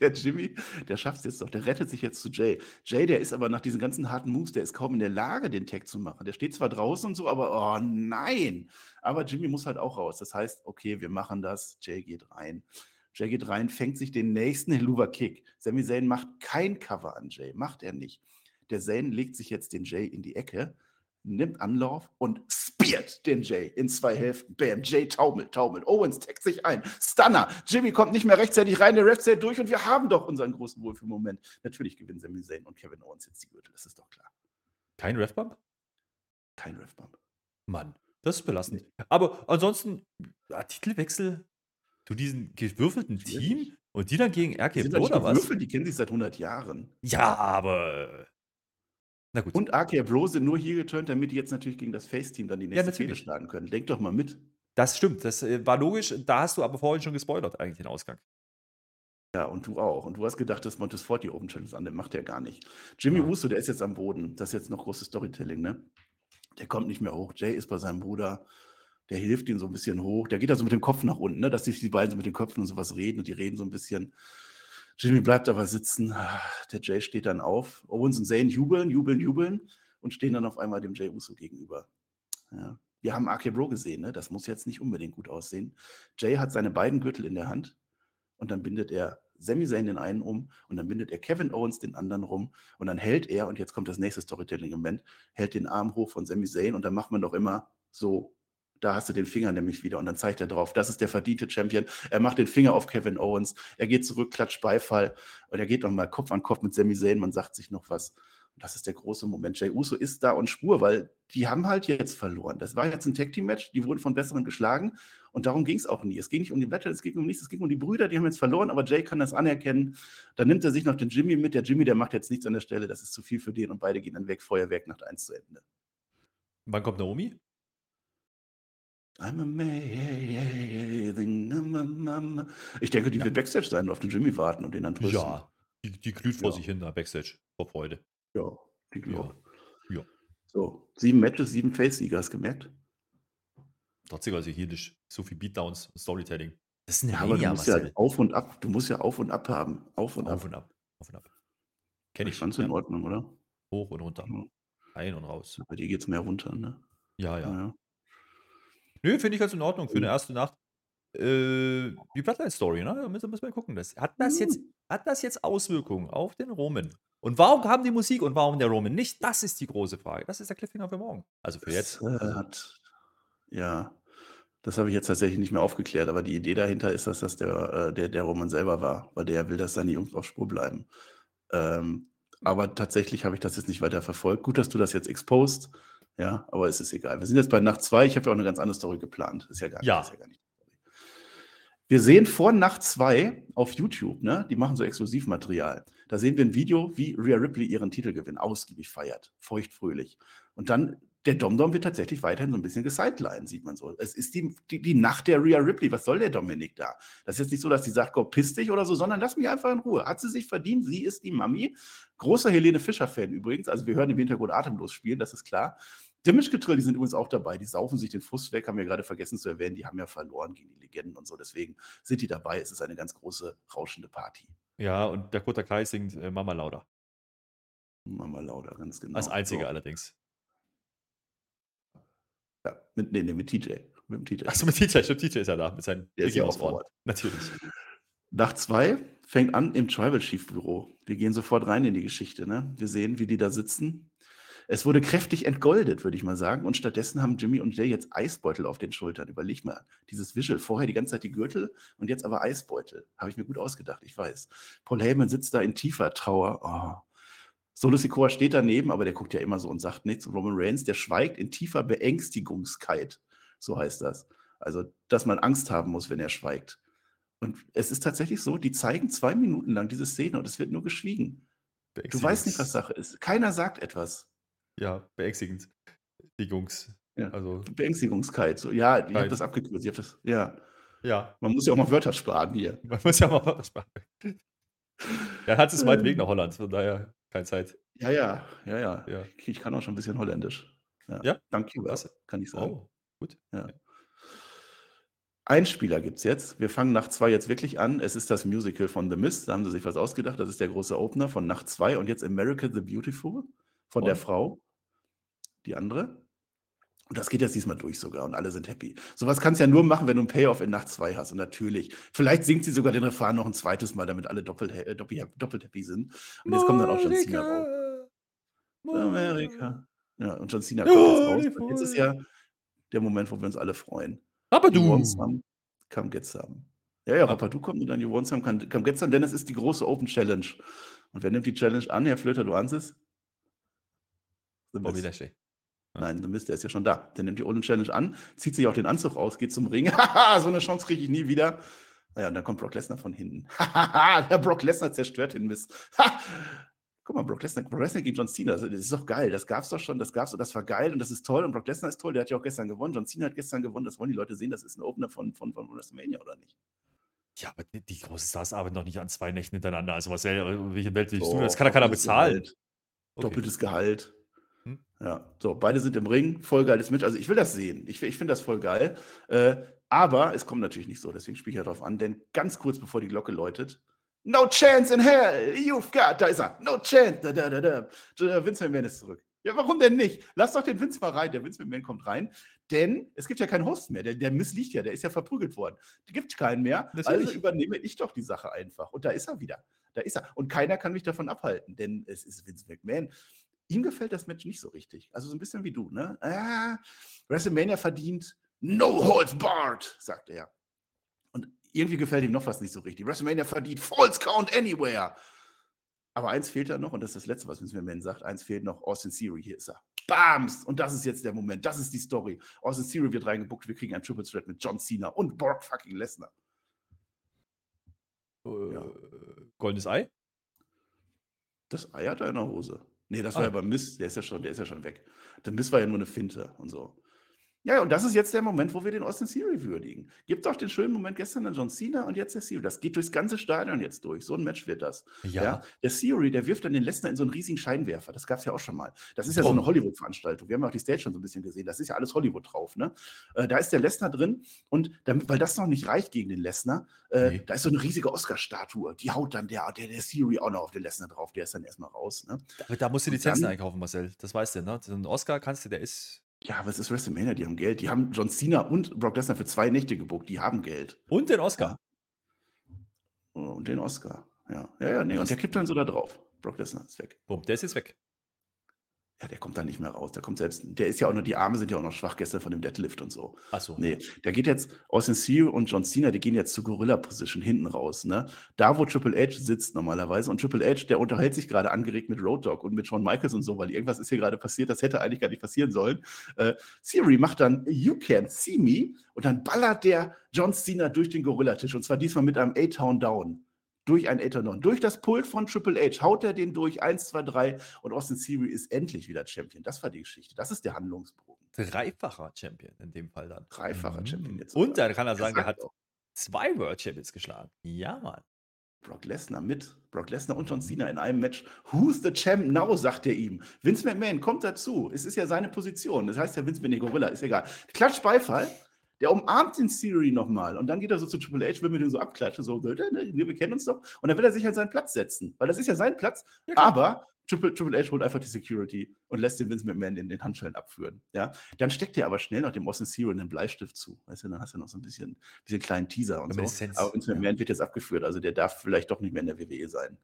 [0.00, 0.54] Der Jimmy,
[0.88, 2.58] der schafft es jetzt doch, der rettet sich jetzt zu Jay.
[2.84, 5.50] Jay, der ist aber nach diesen ganzen harten Moves, der ist kaum in der Lage,
[5.50, 6.24] den Tag zu machen.
[6.24, 8.70] Der steht zwar draußen und so, aber oh nein.
[9.02, 10.18] Aber Jimmy muss halt auch raus.
[10.18, 11.78] Das heißt, okay, wir machen das.
[11.80, 12.62] Jay geht rein.
[13.14, 15.44] Jay geht rein, fängt sich den nächsten Helluva-Kick.
[15.58, 18.22] Sami Zayn macht kein Cover an Jay, macht er nicht.
[18.70, 20.74] Der Zayn legt sich jetzt den Jay in die Ecke,
[21.36, 24.54] nimmt Anlauf und speart den Jay in zwei Hälften.
[24.56, 25.86] Bam, Jay taumelt, taumelt.
[25.86, 26.82] Owens taggt sich ein.
[27.00, 27.48] Stunner.
[27.66, 30.52] Jimmy kommt nicht mehr rechtzeitig rein, der Ref zählt durch und wir haben doch unseren
[30.52, 31.40] großen Wohlfühlmoment.
[31.62, 34.30] Natürlich gewinnen Sami Zayn und Kevin Owens jetzt die Gürtel, das ist doch klar.
[34.96, 35.56] Kein Refbump?
[36.56, 37.16] Kein Refbump.
[37.66, 38.84] Mann, das ist belastend.
[39.08, 40.06] Aber ansonsten,
[40.50, 41.44] ja, Titelwechsel
[42.06, 43.18] zu diesem gewürfelten.
[43.18, 45.34] Team und die dann gegen RK oder was?
[45.34, 46.92] gewürfelt, die kennen sich seit 100 Jahren.
[47.02, 48.26] Ja, aber.
[49.38, 49.54] Na gut.
[49.54, 52.58] Und RK Bro sind nur hier geturnt, damit die jetzt natürlich gegen das Face-Team dann
[52.58, 53.18] die nächste Fehde natürlich.
[53.20, 53.70] schlagen können.
[53.70, 54.36] Denk doch mal mit.
[54.74, 56.12] Das stimmt, das äh, war logisch.
[56.26, 58.18] Da hast du aber vorhin schon gespoilert, eigentlich den Ausgang.
[59.36, 60.06] Ja, und du auch.
[60.06, 61.96] Und du hast gedacht, dass Montesfort die Open Challenge annimmt.
[61.96, 62.66] Macht er gar nicht.
[62.98, 63.26] Jimmy Ja.
[63.26, 64.34] Uso, der ist jetzt am Boden.
[64.34, 65.84] Das ist jetzt noch großes Storytelling, ne?
[66.58, 67.32] Der kommt nicht mehr hoch.
[67.36, 68.44] Jay ist bei seinem Bruder.
[69.08, 70.26] Der hilft ihm so ein bisschen hoch.
[70.26, 71.48] Der geht da so mit dem Kopf nach unten, ne?
[71.48, 73.62] Dass sich die beiden so mit den Köpfen und sowas reden und die reden so
[73.62, 74.12] ein bisschen.
[74.98, 76.12] Jimmy bleibt aber sitzen.
[76.12, 76.40] Ah,
[76.72, 77.84] Der Jay steht dann auf.
[77.86, 79.68] Owens und Zayn jubeln, jubeln, jubeln
[80.00, 81.88] und stehen dann auf einmal dem Jay Uso gegenüber.
[82.50, 82.78] Ja.
[83.00, 84.12] Wir haben RK Bro gesehen, ne?
[84.12, 85.76] das muss jetzt nicht unbedingt gut aussehen.
[86.18, 87.76] Jay hat seine beiden Gürtel in der Hand
[88.38, 91.78] und dann bindet er Sami Zayn den einen um und dann bindet er Kevin Owens
[91.78, 95.00] den anderen rum und dann hält er, und jetzt kommt das nächste Storytelling-Moment,
[95.32, 98.34] hält den Arm hoch von Sami Zayn und dann macht man doch immer so,
[98.80, 101.08] da hast du den Finger nämlich wieder und dann zeigt er drauf, das ist der
[101.08, 101.84] verdiente Champion.
[102.10, 105.14] Er macht den Finger auf Kevin Owens, er geht zurück, klatscht Beifall
[105.48, 108.14] und er geht nochmal Kopf an Kopf mit Sami Zayn, man sagt sich noch was.
[108.54, 109.60] Und das ist der große Moment.
[109.60, 112.58] Jay Uso ist da und Spur, weil die haben halt jetzt verloren.
[112.58, 114.98] Das war jetzt ein Tag-Team-Match, die wurden von Besseren geschlagen
[115.30, 116.18] und darum ging es auch nie.
[116.18, 118.08] Es ging nicht um die Battle, es ging um nichts, es ging um die Brüder,
[118.08, 119.96] die haben jetzt verloren, aber Jay kann das anerkennen.
[120.34, 121.54] Dann nimmt er sich noch den Jimmy mit.
[121.54, 123.70] Der Jimmy, der macht jetzt nichts an der Stelle, das ist zu viel für den
[123.70, 124.42] und beide gehen dann weg.
[124.42, 125.62] Feuerwerk nach 1 zu Ende.
[126.66, 127.34] Wann kommt Naomi?
[129.20, 131.16] I'm amazing.
[131.52, 132.46] I'm, I'm, I'm.
[132.80, 133.24] Ich denke, die Ja.
[133.24, 135.18] wird Backstage sein und auf den Jimmy warten und den dann trösten.
[135.20, 135.50] Ja,
[135.84, 136.56] die, die glüht vor Ja.
[136.56, 137.98] sich hin da Backstage vor Freude.
[138.34, 138.56] Ja,
[138.94, 139.34] die glaube
[139.90, 140.04] Ja.
[140.52, 142.70] So, sieben Matches, sieben Face-Sieger, hast gemerkt?
[144.08, 146.52] Trotzdem, also hier nicht so viel Beatdowns, Storytelling.
[146.86, 148.60] Das ist eine Ja, aber du musst ja auf und ab.
[148.62, 149.84] Du musst ja auf und ab haben.
[149.96, 150.44] Auf und Auf ab.
[150.46, 150.70] und ab.
[151.00, 151.30] Auf und ab.
[152.14, 152.64] Kenn Ich fand's Ja.
[152.64, 153.30] in Ordnung, oder?
[153.70, 154.24] Hoch und runter.
[154.26, 154.44] Ja.
[154.94, 155.60] Ein und raus.
[155.68, 156.80] Bei dir geht's mehr runter, ne?
[157.18, 157.74] Ja, ja.
[159.02, 160.12] Nö, finde ich ganz in Ordnung für eine Mhm.
[160.12, 160.54] erste Nacht.
[161.14, 162.94] Äh, die Bloodline-Story, ne?
[163.02, 163.74] Da müssen, müssen wir gucken.
[163.76, 164.72] Das, hat, das jetzt, Mhm.
[164.88, 166.90] hat das jetzt Auswirkungen auf den Roman?
[167.20, 169.22] Und warum haben die Musik und warum der Roman nicht?
[169.24, 170.24] Das ist die große Frage.
[170.26, 171.24] Das ist der Cliffhanger für morgen.
[171.42, 172.02] Also für Das jetzt.
[172.02, 172.78] äh, hat,
[173.50, 173.92] ja,
[174.62, 177.36] das habe ich jetzt tatsächlich nicht mehr aufgeklärt, aber die Idee dahinter ist, dass das
[177.36, 180.46] der, äh, der, der Roman selber war, weil der will, dass seine Jungs auf Spur
[180.48, 180.86] bleiben.
[181.52, 182.10] Ähm,
[182.44, 184.42] aber tatsächlich habe ich das jetzt nicht weiter verfolgt.
[184.44, 185.70] Gut, dass du das jetzt exposed,
[186.18, 187.20] ja, aber es ist egal.
[187.20, 188.06] Wir sind jetzt bei Nacht 2.
[188.06, 189.46] Ich habe ja auch eine ganz andere Story geplant.
[189.50, 190.00] Ist ja gar, Ja.
[190.00, 190.40] Ist ja gar nicht.
[191.86, 194.46] Wir sehen vor Nacht 2 auf YouTube, ne?
[194.50, 195.86] Die machen so Exklusivmaterial.
[196.08, 200.18] Da sehen wir ein Video, wie Rhea Ripley ihren Titelgewinn ausgiebig feiert, feuchtfröhlich.
[200.54, 203.94] Und dann, der Domdom wird tatsächlich weiterhin so ein bisschen gesidelined, sieht man so.
[203.98, 205.90] Es ist die, die, die Nacht der Rhea Ripley.
[205.90, 206.94] Was soll der Dominik da?
[207.24, 209.36] Das ist jetzt nicht so, dass sie sagt, Gott, piss dich oder so, sondern lass
[209.36, 210.04] mich einfach in Ruhe.
[210.04, 210.84] Hat sie sich verdient?
[210.84, 211.74] Sie ist die Mami.
[212.18, 213.68] Großer Helene Fischer-Fan übrigens.
[213.68, 215.78] Also wir hören im Hintergrund atemlos spielen, das ist klar.
[216.24, 217.58] Damage-Getrill, die sind übrigens auch dabei.
[217.58, 219.76] Die saufen sich den Fuß weg, haben wir gerade vergessen zu erwähnen.
[219.76, 221.36] Die haben ja verloren gegen die Legenden und so.
[221.36, 222.60] Deswegen sind die dabei.
[222.60, 224.48] Es ist eine ganz große, rauschende Party.
[224.78, 226.86] Ja, und Dakota Kai singt äh, Mama Lauda.
[228.04, 229.16] Mama Lauda, ganz genau.
[229.16, 229.68] Als einziger So.
[229.68, 230.14] allerdings.
[232.64, 233.74] Ja, mit, nee, nee, mit TJ.
[234.08, 234.46] Mit dem TJ.
[234.46, 236.82] Achso, mit TJ, stimmt, TJ ist ja da, mit seinen Der ist ja auch.
[237.04, 237.50] Natürlich.
[238.30, 240.98] Nacht zwei fängt an im Tribal Chief Büro.
[241.06, 242.46] Wir gehen sofort rein in die Geschichte.
[242.46, 242.72] Ne?
[242.76, 244.10] Wir sehen, wie die da sitzen.
[244.70, 246.66] Es wurde kräftig entgoldet, würde ich mal sagen.
[246.66, 249.26] Und stattdessen haben Jimmy und Jay jetzt Eisbeutel auf den Schultern.
[249.26, 250.58] Überleg mal, dieses Visual.
[250.58, 253.06] Vorher die ganze Zeit die Gürtel und jetzt aber Eisbeutel.
[253.16, 254.50] Habe ich mir gut ausgedacht, ich weiß.
[254.84, 256.60] Paul Heyman sitzt da in tiefer Trauer.
[256.62, 257.02] Oh.
[257.72, 260.26] Solo Sikoa steht daneben, aber der guckt ja immer so und sagt nichts.
[260.26, 263.22] Und Roman Reigns, der schweigt in tiefer Beängstigungskeit.
[263.58, 264.28] So heißt das.
[264.60, 266.78] Also, dass man Angst haben muss, wenn er schweigt.
[267.40, 270.70] Und es ist tatsächlich so, die zeigen zwei Minuten lang diese Szene und es wird
[270.70, 271.46] nur geschwiegen.
[271.94, 273.18] Du weißt nicht, was Sache ist.
[273.20, 274.27] Keiner sagt etwas.
[274.78, 275.68] Ja, beängstigend.
[276.40, 276.92] Jungs.
[277.16, 277.30] Ja.
[277.30, 278.58] Also, Beängstigungskeit.
[278.58, 279.84] So, ja, ich habe das abgekürzt.
[279.84, 280.56] Ich hab das, ja,
[281.02, 282.78] ja, man muss ja auch mal Wörter sparen hier.
[282.84, 284.40] man muss ja mal was machen.
[285.46, 286.18] Er hat es weit Weg Ähm.
[286.18, 287.78] nach Holland, von daher keine Zeit.
[288.00, 289.04] Ja, ja, ja, ja.
[289.08, 289.22] Ja.
[289.36, 290.74] Ich kann auch schon ein bisschen Holländisch.
[291.08, 291.38] Ja, Ja?
[291.50, 291.82] Danke,
[292.26, 292.72] kann ich sagen.
[292.72, 292.88] Oh,
[293.20, 293.36] gut.
[295.44, 296.60] Einspieler gibt es jetzt.
[296.60, 298.00] Wir fangen Nacht 2 jetzt wirklich an.
[298.00, 299.48] Es ist das Musical von The Mist.
[299.48, 300.38] Da haben sie sich was ausgedacht.
[300.38, 301.96] Das ist der große Opener von Nacht 2.
[301.96, 303.44] Und jetzt America the Beautiful
[303.90, 304.20] von der Und?
[304.20, 304.60] Frau.
[305.66, 306.22] Die andere.
[307.08, 308.94] Und das geht jetzt diesmal durch sogar und alle sind happy.
[309.14, 311.32] Sowas kannst du ja nur machen, wenn du einen Payoff in Nacht 2 hast.
[311.32, 314.72] Und natürlich, vielleicht singt sie sogar den Refrain noch ein zweites Mal, damit alle doppelt,
[314.72, 316.12] äh, doppelt, doppelt happy sind.
[316.44, 317.66] Und jetzt kommt dann auch John Cena raus.
[318.94, 319.86] Amerika.
[320.18, 321.62] Ja, und John Cena kommt jetzt raus.
[321.62, 322.14] Und jetzt ist ja
[322.92, 324.20] der Moment, wo wir uns alle freuen.
[324.50, 325.02] Aber du.
[325.04, 325.42] some,
[325.90, 326.62] come get some.
[327.06, 327.26] Ja, ja.
[327.26, 329.48] Papa, du kommst und dann You want some, come come get some, denn es ist
[329.48, 330.46] die große Open Challenge.
[331.12, 332.52] Und wer nimmt die Challenge an, Herr Flöter, du?
[334.72, 335.00] The Bobby.
[335.00, 335.32] Lashley.
[335.94, 337.10] Nein, The Miz, der ist ja schon da.
[337.16, 339.90] Der nimmt die Open Challenge an, zieht sich auch den Anzug aus, geht zum Ring.
[339.90, 341.58] Haha, so eine Chance kriege ich nie wieder.
[342.14, 343.46] Naja, und dann kommt Brock Lesnar von hinten.
[343.58, 345.50] Hahaha, der Brock Lesnar zerstört den.
[345.50, 346.20] Ha!
[347.04, 348.52] Guck mal, Brock Lesnar, Brock Lesnar gegen John Cena.
[348.52, 349.30] Das ist doch geil.
[349.30, 349.98] Das gab's doch schon.
[349.98, 351.44] Das gab's und das war geil und das ist toll.
[351.44, 352.12] Und Brock Lesnar ist toll.
[352.12, 352.92] Der hat ja auch gestern gewonnen.
[352.92, 353.86] John Cena hat gestern gewonnen.
[353.86, 354.50] Das wollen die Leute sehen.
[354.50, 356.54] Das ist ein Opener von, von, von WrestleMania, oder nicht?
[357.36, 359.94] Ja, aber die, großen Stars arbeiten doch nicht an zwei Nächten hintereinander.
[359.94, 361.30] Also, was, welche Welt willst du?
[361.30, 362.42] So, Das kann ja keiner bezahlen.
[362.42, 362.56] Gehalt.
[363.14, 363.22] Okay.
[363.22, 364.12] Doppeltes Gehalt.
[365.00, 366.42] Ja, so, beide sind im Ring.
[366.42, 367.04] Voll geiles Match.
[367.04, 367.84] Also, ich will das sehen.
[367.86, 368.96] Ich, ich finde das voll geil.
[369.28, 369.56] Äh,
[369.88, 371.12] aber es kommt natürlich nicht so.
[371.12, 371.98] Deswegen spiele ich ja drauf an.
[371.98, 373.80] Denn ganz kurz bevor die Glocke läutet,
[374.24, 378.44] No chance in hell, you've got, da ist er, no chance, da, da, da, da.
[378.44, 379.22] Vince McMahon ist zurück.
[379.42, 380.22] Ja, warum denn nicht?
[380.34, 381.32] Lass doch den Vince mal rein.
[381.32, 382.30] Der Vince McMahon kommt rein,
[382.70, 384.02] denn es gibt ja keinen Host mehr.
[384.02, 385.76] Der, der missliegt ja, der ist ja verprügelt worden.
[386.04, 386.90] Es gibt keinen mehr.
[386.92, 387.28] Natürlich.
[387.28, 388.92] Also übernehme ich doch die Sache einfach.
[388.92, 389.64] Und da ist er wieder.
[389.94, 390.28] Da ist er.
[390.34, 393.10] Und keiner kann mich davon abhalten, denn es ist Vince McMahon.
[393.68, 395.08] Ihm gefällt das Match nicht so richtig.
[395.12, 396.16] Also so ein bisschen wie du, ne?
[396.20, 396.78] Ah,
[397.28, 400.50] WrestleMania verdient No Holds Barred, sagt er.
[401.32, 403.06] Und irgendwie gefällt ihm noch was nicht so richtig.
[403.06, 405.14] WrestleMania verdient False Count Anywhere.
[406.14, 408.22] Aber eins fehlt da noch, und das ist das Letzte, was Vince McMahon sagt.
[408.24, 409.80] Eins fehlt noch, Austin Theory, hier ist er.
[410.08, 410.64] Bams!
[410.64, 412.40] Und das ist jetzt der Moment, das ist die Story.
[412.62, 415.94] Austin Theory wird reingebuckt, wir kriegen ein Triple Threat mit John Cena und Brock fucking
[415.96, 416.32] Lesnar.
[418.46, 418.84] Äh, Ja.
[419.58, 420.10] Goldenes Ei?
[421.68, 422.84] Das Ei hat er in der Hose.
[423.08, 423.38] Nee, das Ah.
[423.38, 425.04] war ja beim Mist, der ist ja schon, der ist ja schon weg.
[425.44, 426.94] Der Mist war ja nur eine Finte und so.
[427.68, 430.08] Ja, und das ist jetzt der Moment, wo wir den Austin Theory würdigen.
[430.26, 432.62] Gibt doch den schönen Moment gestern an John Cena und jetzt der Theory.
[432.62, 434.24] Das geht durchs ganze Stadion jetzt durch.
[434.24, 435.04] So ein Match wird das.
[435.22, 435.60] Ja.
[435.82, 438.10] Der Theory, der wirft dann den Lesnar in so einen riesigen Scheinwerfer.
[438.12, 438.94] Das gab es ja auch schon mal.
[439.16, 439.58] Das ist ja so Warum?
[439.58, 440.48] eine Hollywood-Veranstaltung.
[440.48, 441.66] Wir haben ja auch die Stage schon so ein bisschen gesehen.
[441.66, 442.74] Das ist ja alles Hollywood drauf.
[442.76, 442.90] Ne?
[443.34, 446.40] Äh, da ist der Lesnar drin und damit, weil das noch nicht reicht gegen den
[446.40, 447.42] Lesnar, äh, Nee.
[447.44, 448.94] da ist so eine riesige Oscar-Statue.
[448.94, 451.32] Die haut dann der, der, der Theory auch noch auf den Lesnar drauf.
[451.34, 452.26] Der ist dann erstmal raus.
[452.26, 452.38] Ne?
[452.66, 454.12] Aber da musst du Und Lizenzen einkaufen, Marcel.
[454.18, 454.80] Das weißt du, ne?
[454.82, 456.22] So ein Oscar kannst du, der ist.
[456.42, 457.80] Ja, aber es ist WrestleMania, die haben Geld.
[457.80, 460.28] Die haben John Cena und Brock Lesnar für zwei Nächte gebucht.
[460.28, 460.98] Die haben Geld.
[461.08, 461.76] Und den Oscar.
[463.32, 464.26] Und den Oscar.
[464.48, 465.18] Ja, ja, ja nee.
[465.18, 466.18] Und der kippt dann so da drauf.
[466.40, 467.18] Brock Lesnar ist weg.
[467.26, 467.96] Bumm, der ist jetzt weg.
[469.20, 470.12] Ja, der kommt da nicht mehr raus.
[470.12, 470.62] Der kommt selbst.
[470.64, 472.60] Der ist ja auch noch, die Arme sind ja auch noch schwach gestern von dem
[472.60, 473.34] Deadlift und so.
[473.50, 473.74] Achso.
[473.76, 477.66] Nee, der geht jetzt, Austin Theory und John Cena, die gehen jetzt zur Gorilla-Position hinten
[477.66, 478.28] raus, ne?
[478.56, 480.30] Da, wo Triple H sitzt normalerweise.
[480.30, 483.34] Und Triple H, der unterhält sich gerade angeregt mit Road Dogg und mit Shawn Michaels
[483.34, 486.04] und so, weil irgendwas ist hier gerade passiert, das hätte eigentlich gar nicht passieren sollen.
[486.36, 486.54] Äh,
[486.88, 491.24] Theory macht dann You Can't See Me und dann ballert der John Cena durch den
[491.24, 493.44] Gorilla-Tisch und zwar diesmal mit einem A-Town Down.
[493.88, 494.60] Durch ein Down.
[494.60, 498.18] Durch das Pult von Triple H haut er den durch 1, 2, 3 und Austin
[498.18, 499.62] Theory ist endlich wieder Champion.
[499.62, 500.34] Das war die Geschichte.
[500.34, 501.42] Das ist der Handlungsbogen.
[501.56, 503.46] Dreifacher Champion in dem Fall dann.
[503.48, 505.72] Dreifacher Champion jetzt Und dann kann er sagen, er hat auch.
[506.12, 507.50] zwei World Champions geschlagen.
[507.62, 508.20] Ja, Mann.
[508.82, 509.74] Brock Lesnar mit.
[509.90, 511.44] Brock Lesnar und John Cena in einem Match.
[511.72, 513.42] Who's the champ now, sagt er ihm.
[513.62, 514.90] Vince McMahon kommt dazu.
[514.92, 516.06] Es ist ja seine Position.
[516.06, 517.44] Das heißt ja Vince McMahon, Gorilla, ist egal.
[517.72, 518.48] Klatsch Beifall.
[519.00, 520.56] Der umarmt den Theory nochmal.
[520.56, 522.42] Und dann geht er so zu Triple H, will mit ihm so abklatschen.
[522.44, 522.76] So, ne,
[523.12, 523.80] wir kennen uns doch.
[524.02, 525.34] Und dann will er sich an seinen Platz setzen.
[525.38, 526.24] Weil das ist ja sein Platz.
[526.46, 526.56] Ja.
[526.56, 530.20] Aber Triple, Triple H holt einfach die Security und lässt den Vince McMahon in den
[530.20, 531.00] Handschellen abführen.
[531.12, 531.32] Ja?
[531.58, 534.00] Dann steckt er aber schnell noch dem Austin Theory einen Bleistift zu.
[534.06, 536.36] Weißt du, dann hast du noch so ein bisschen, bisschen kleinen Teaser und so.
[536.36, 537.14] Reminiszenz, Aber Vince ja.
[537.14, 538.02] McMahon wird jetzt abgeführt.
[538.02, 539.98] Also der darf vielleicht doch nicht mehr in der WWE sein.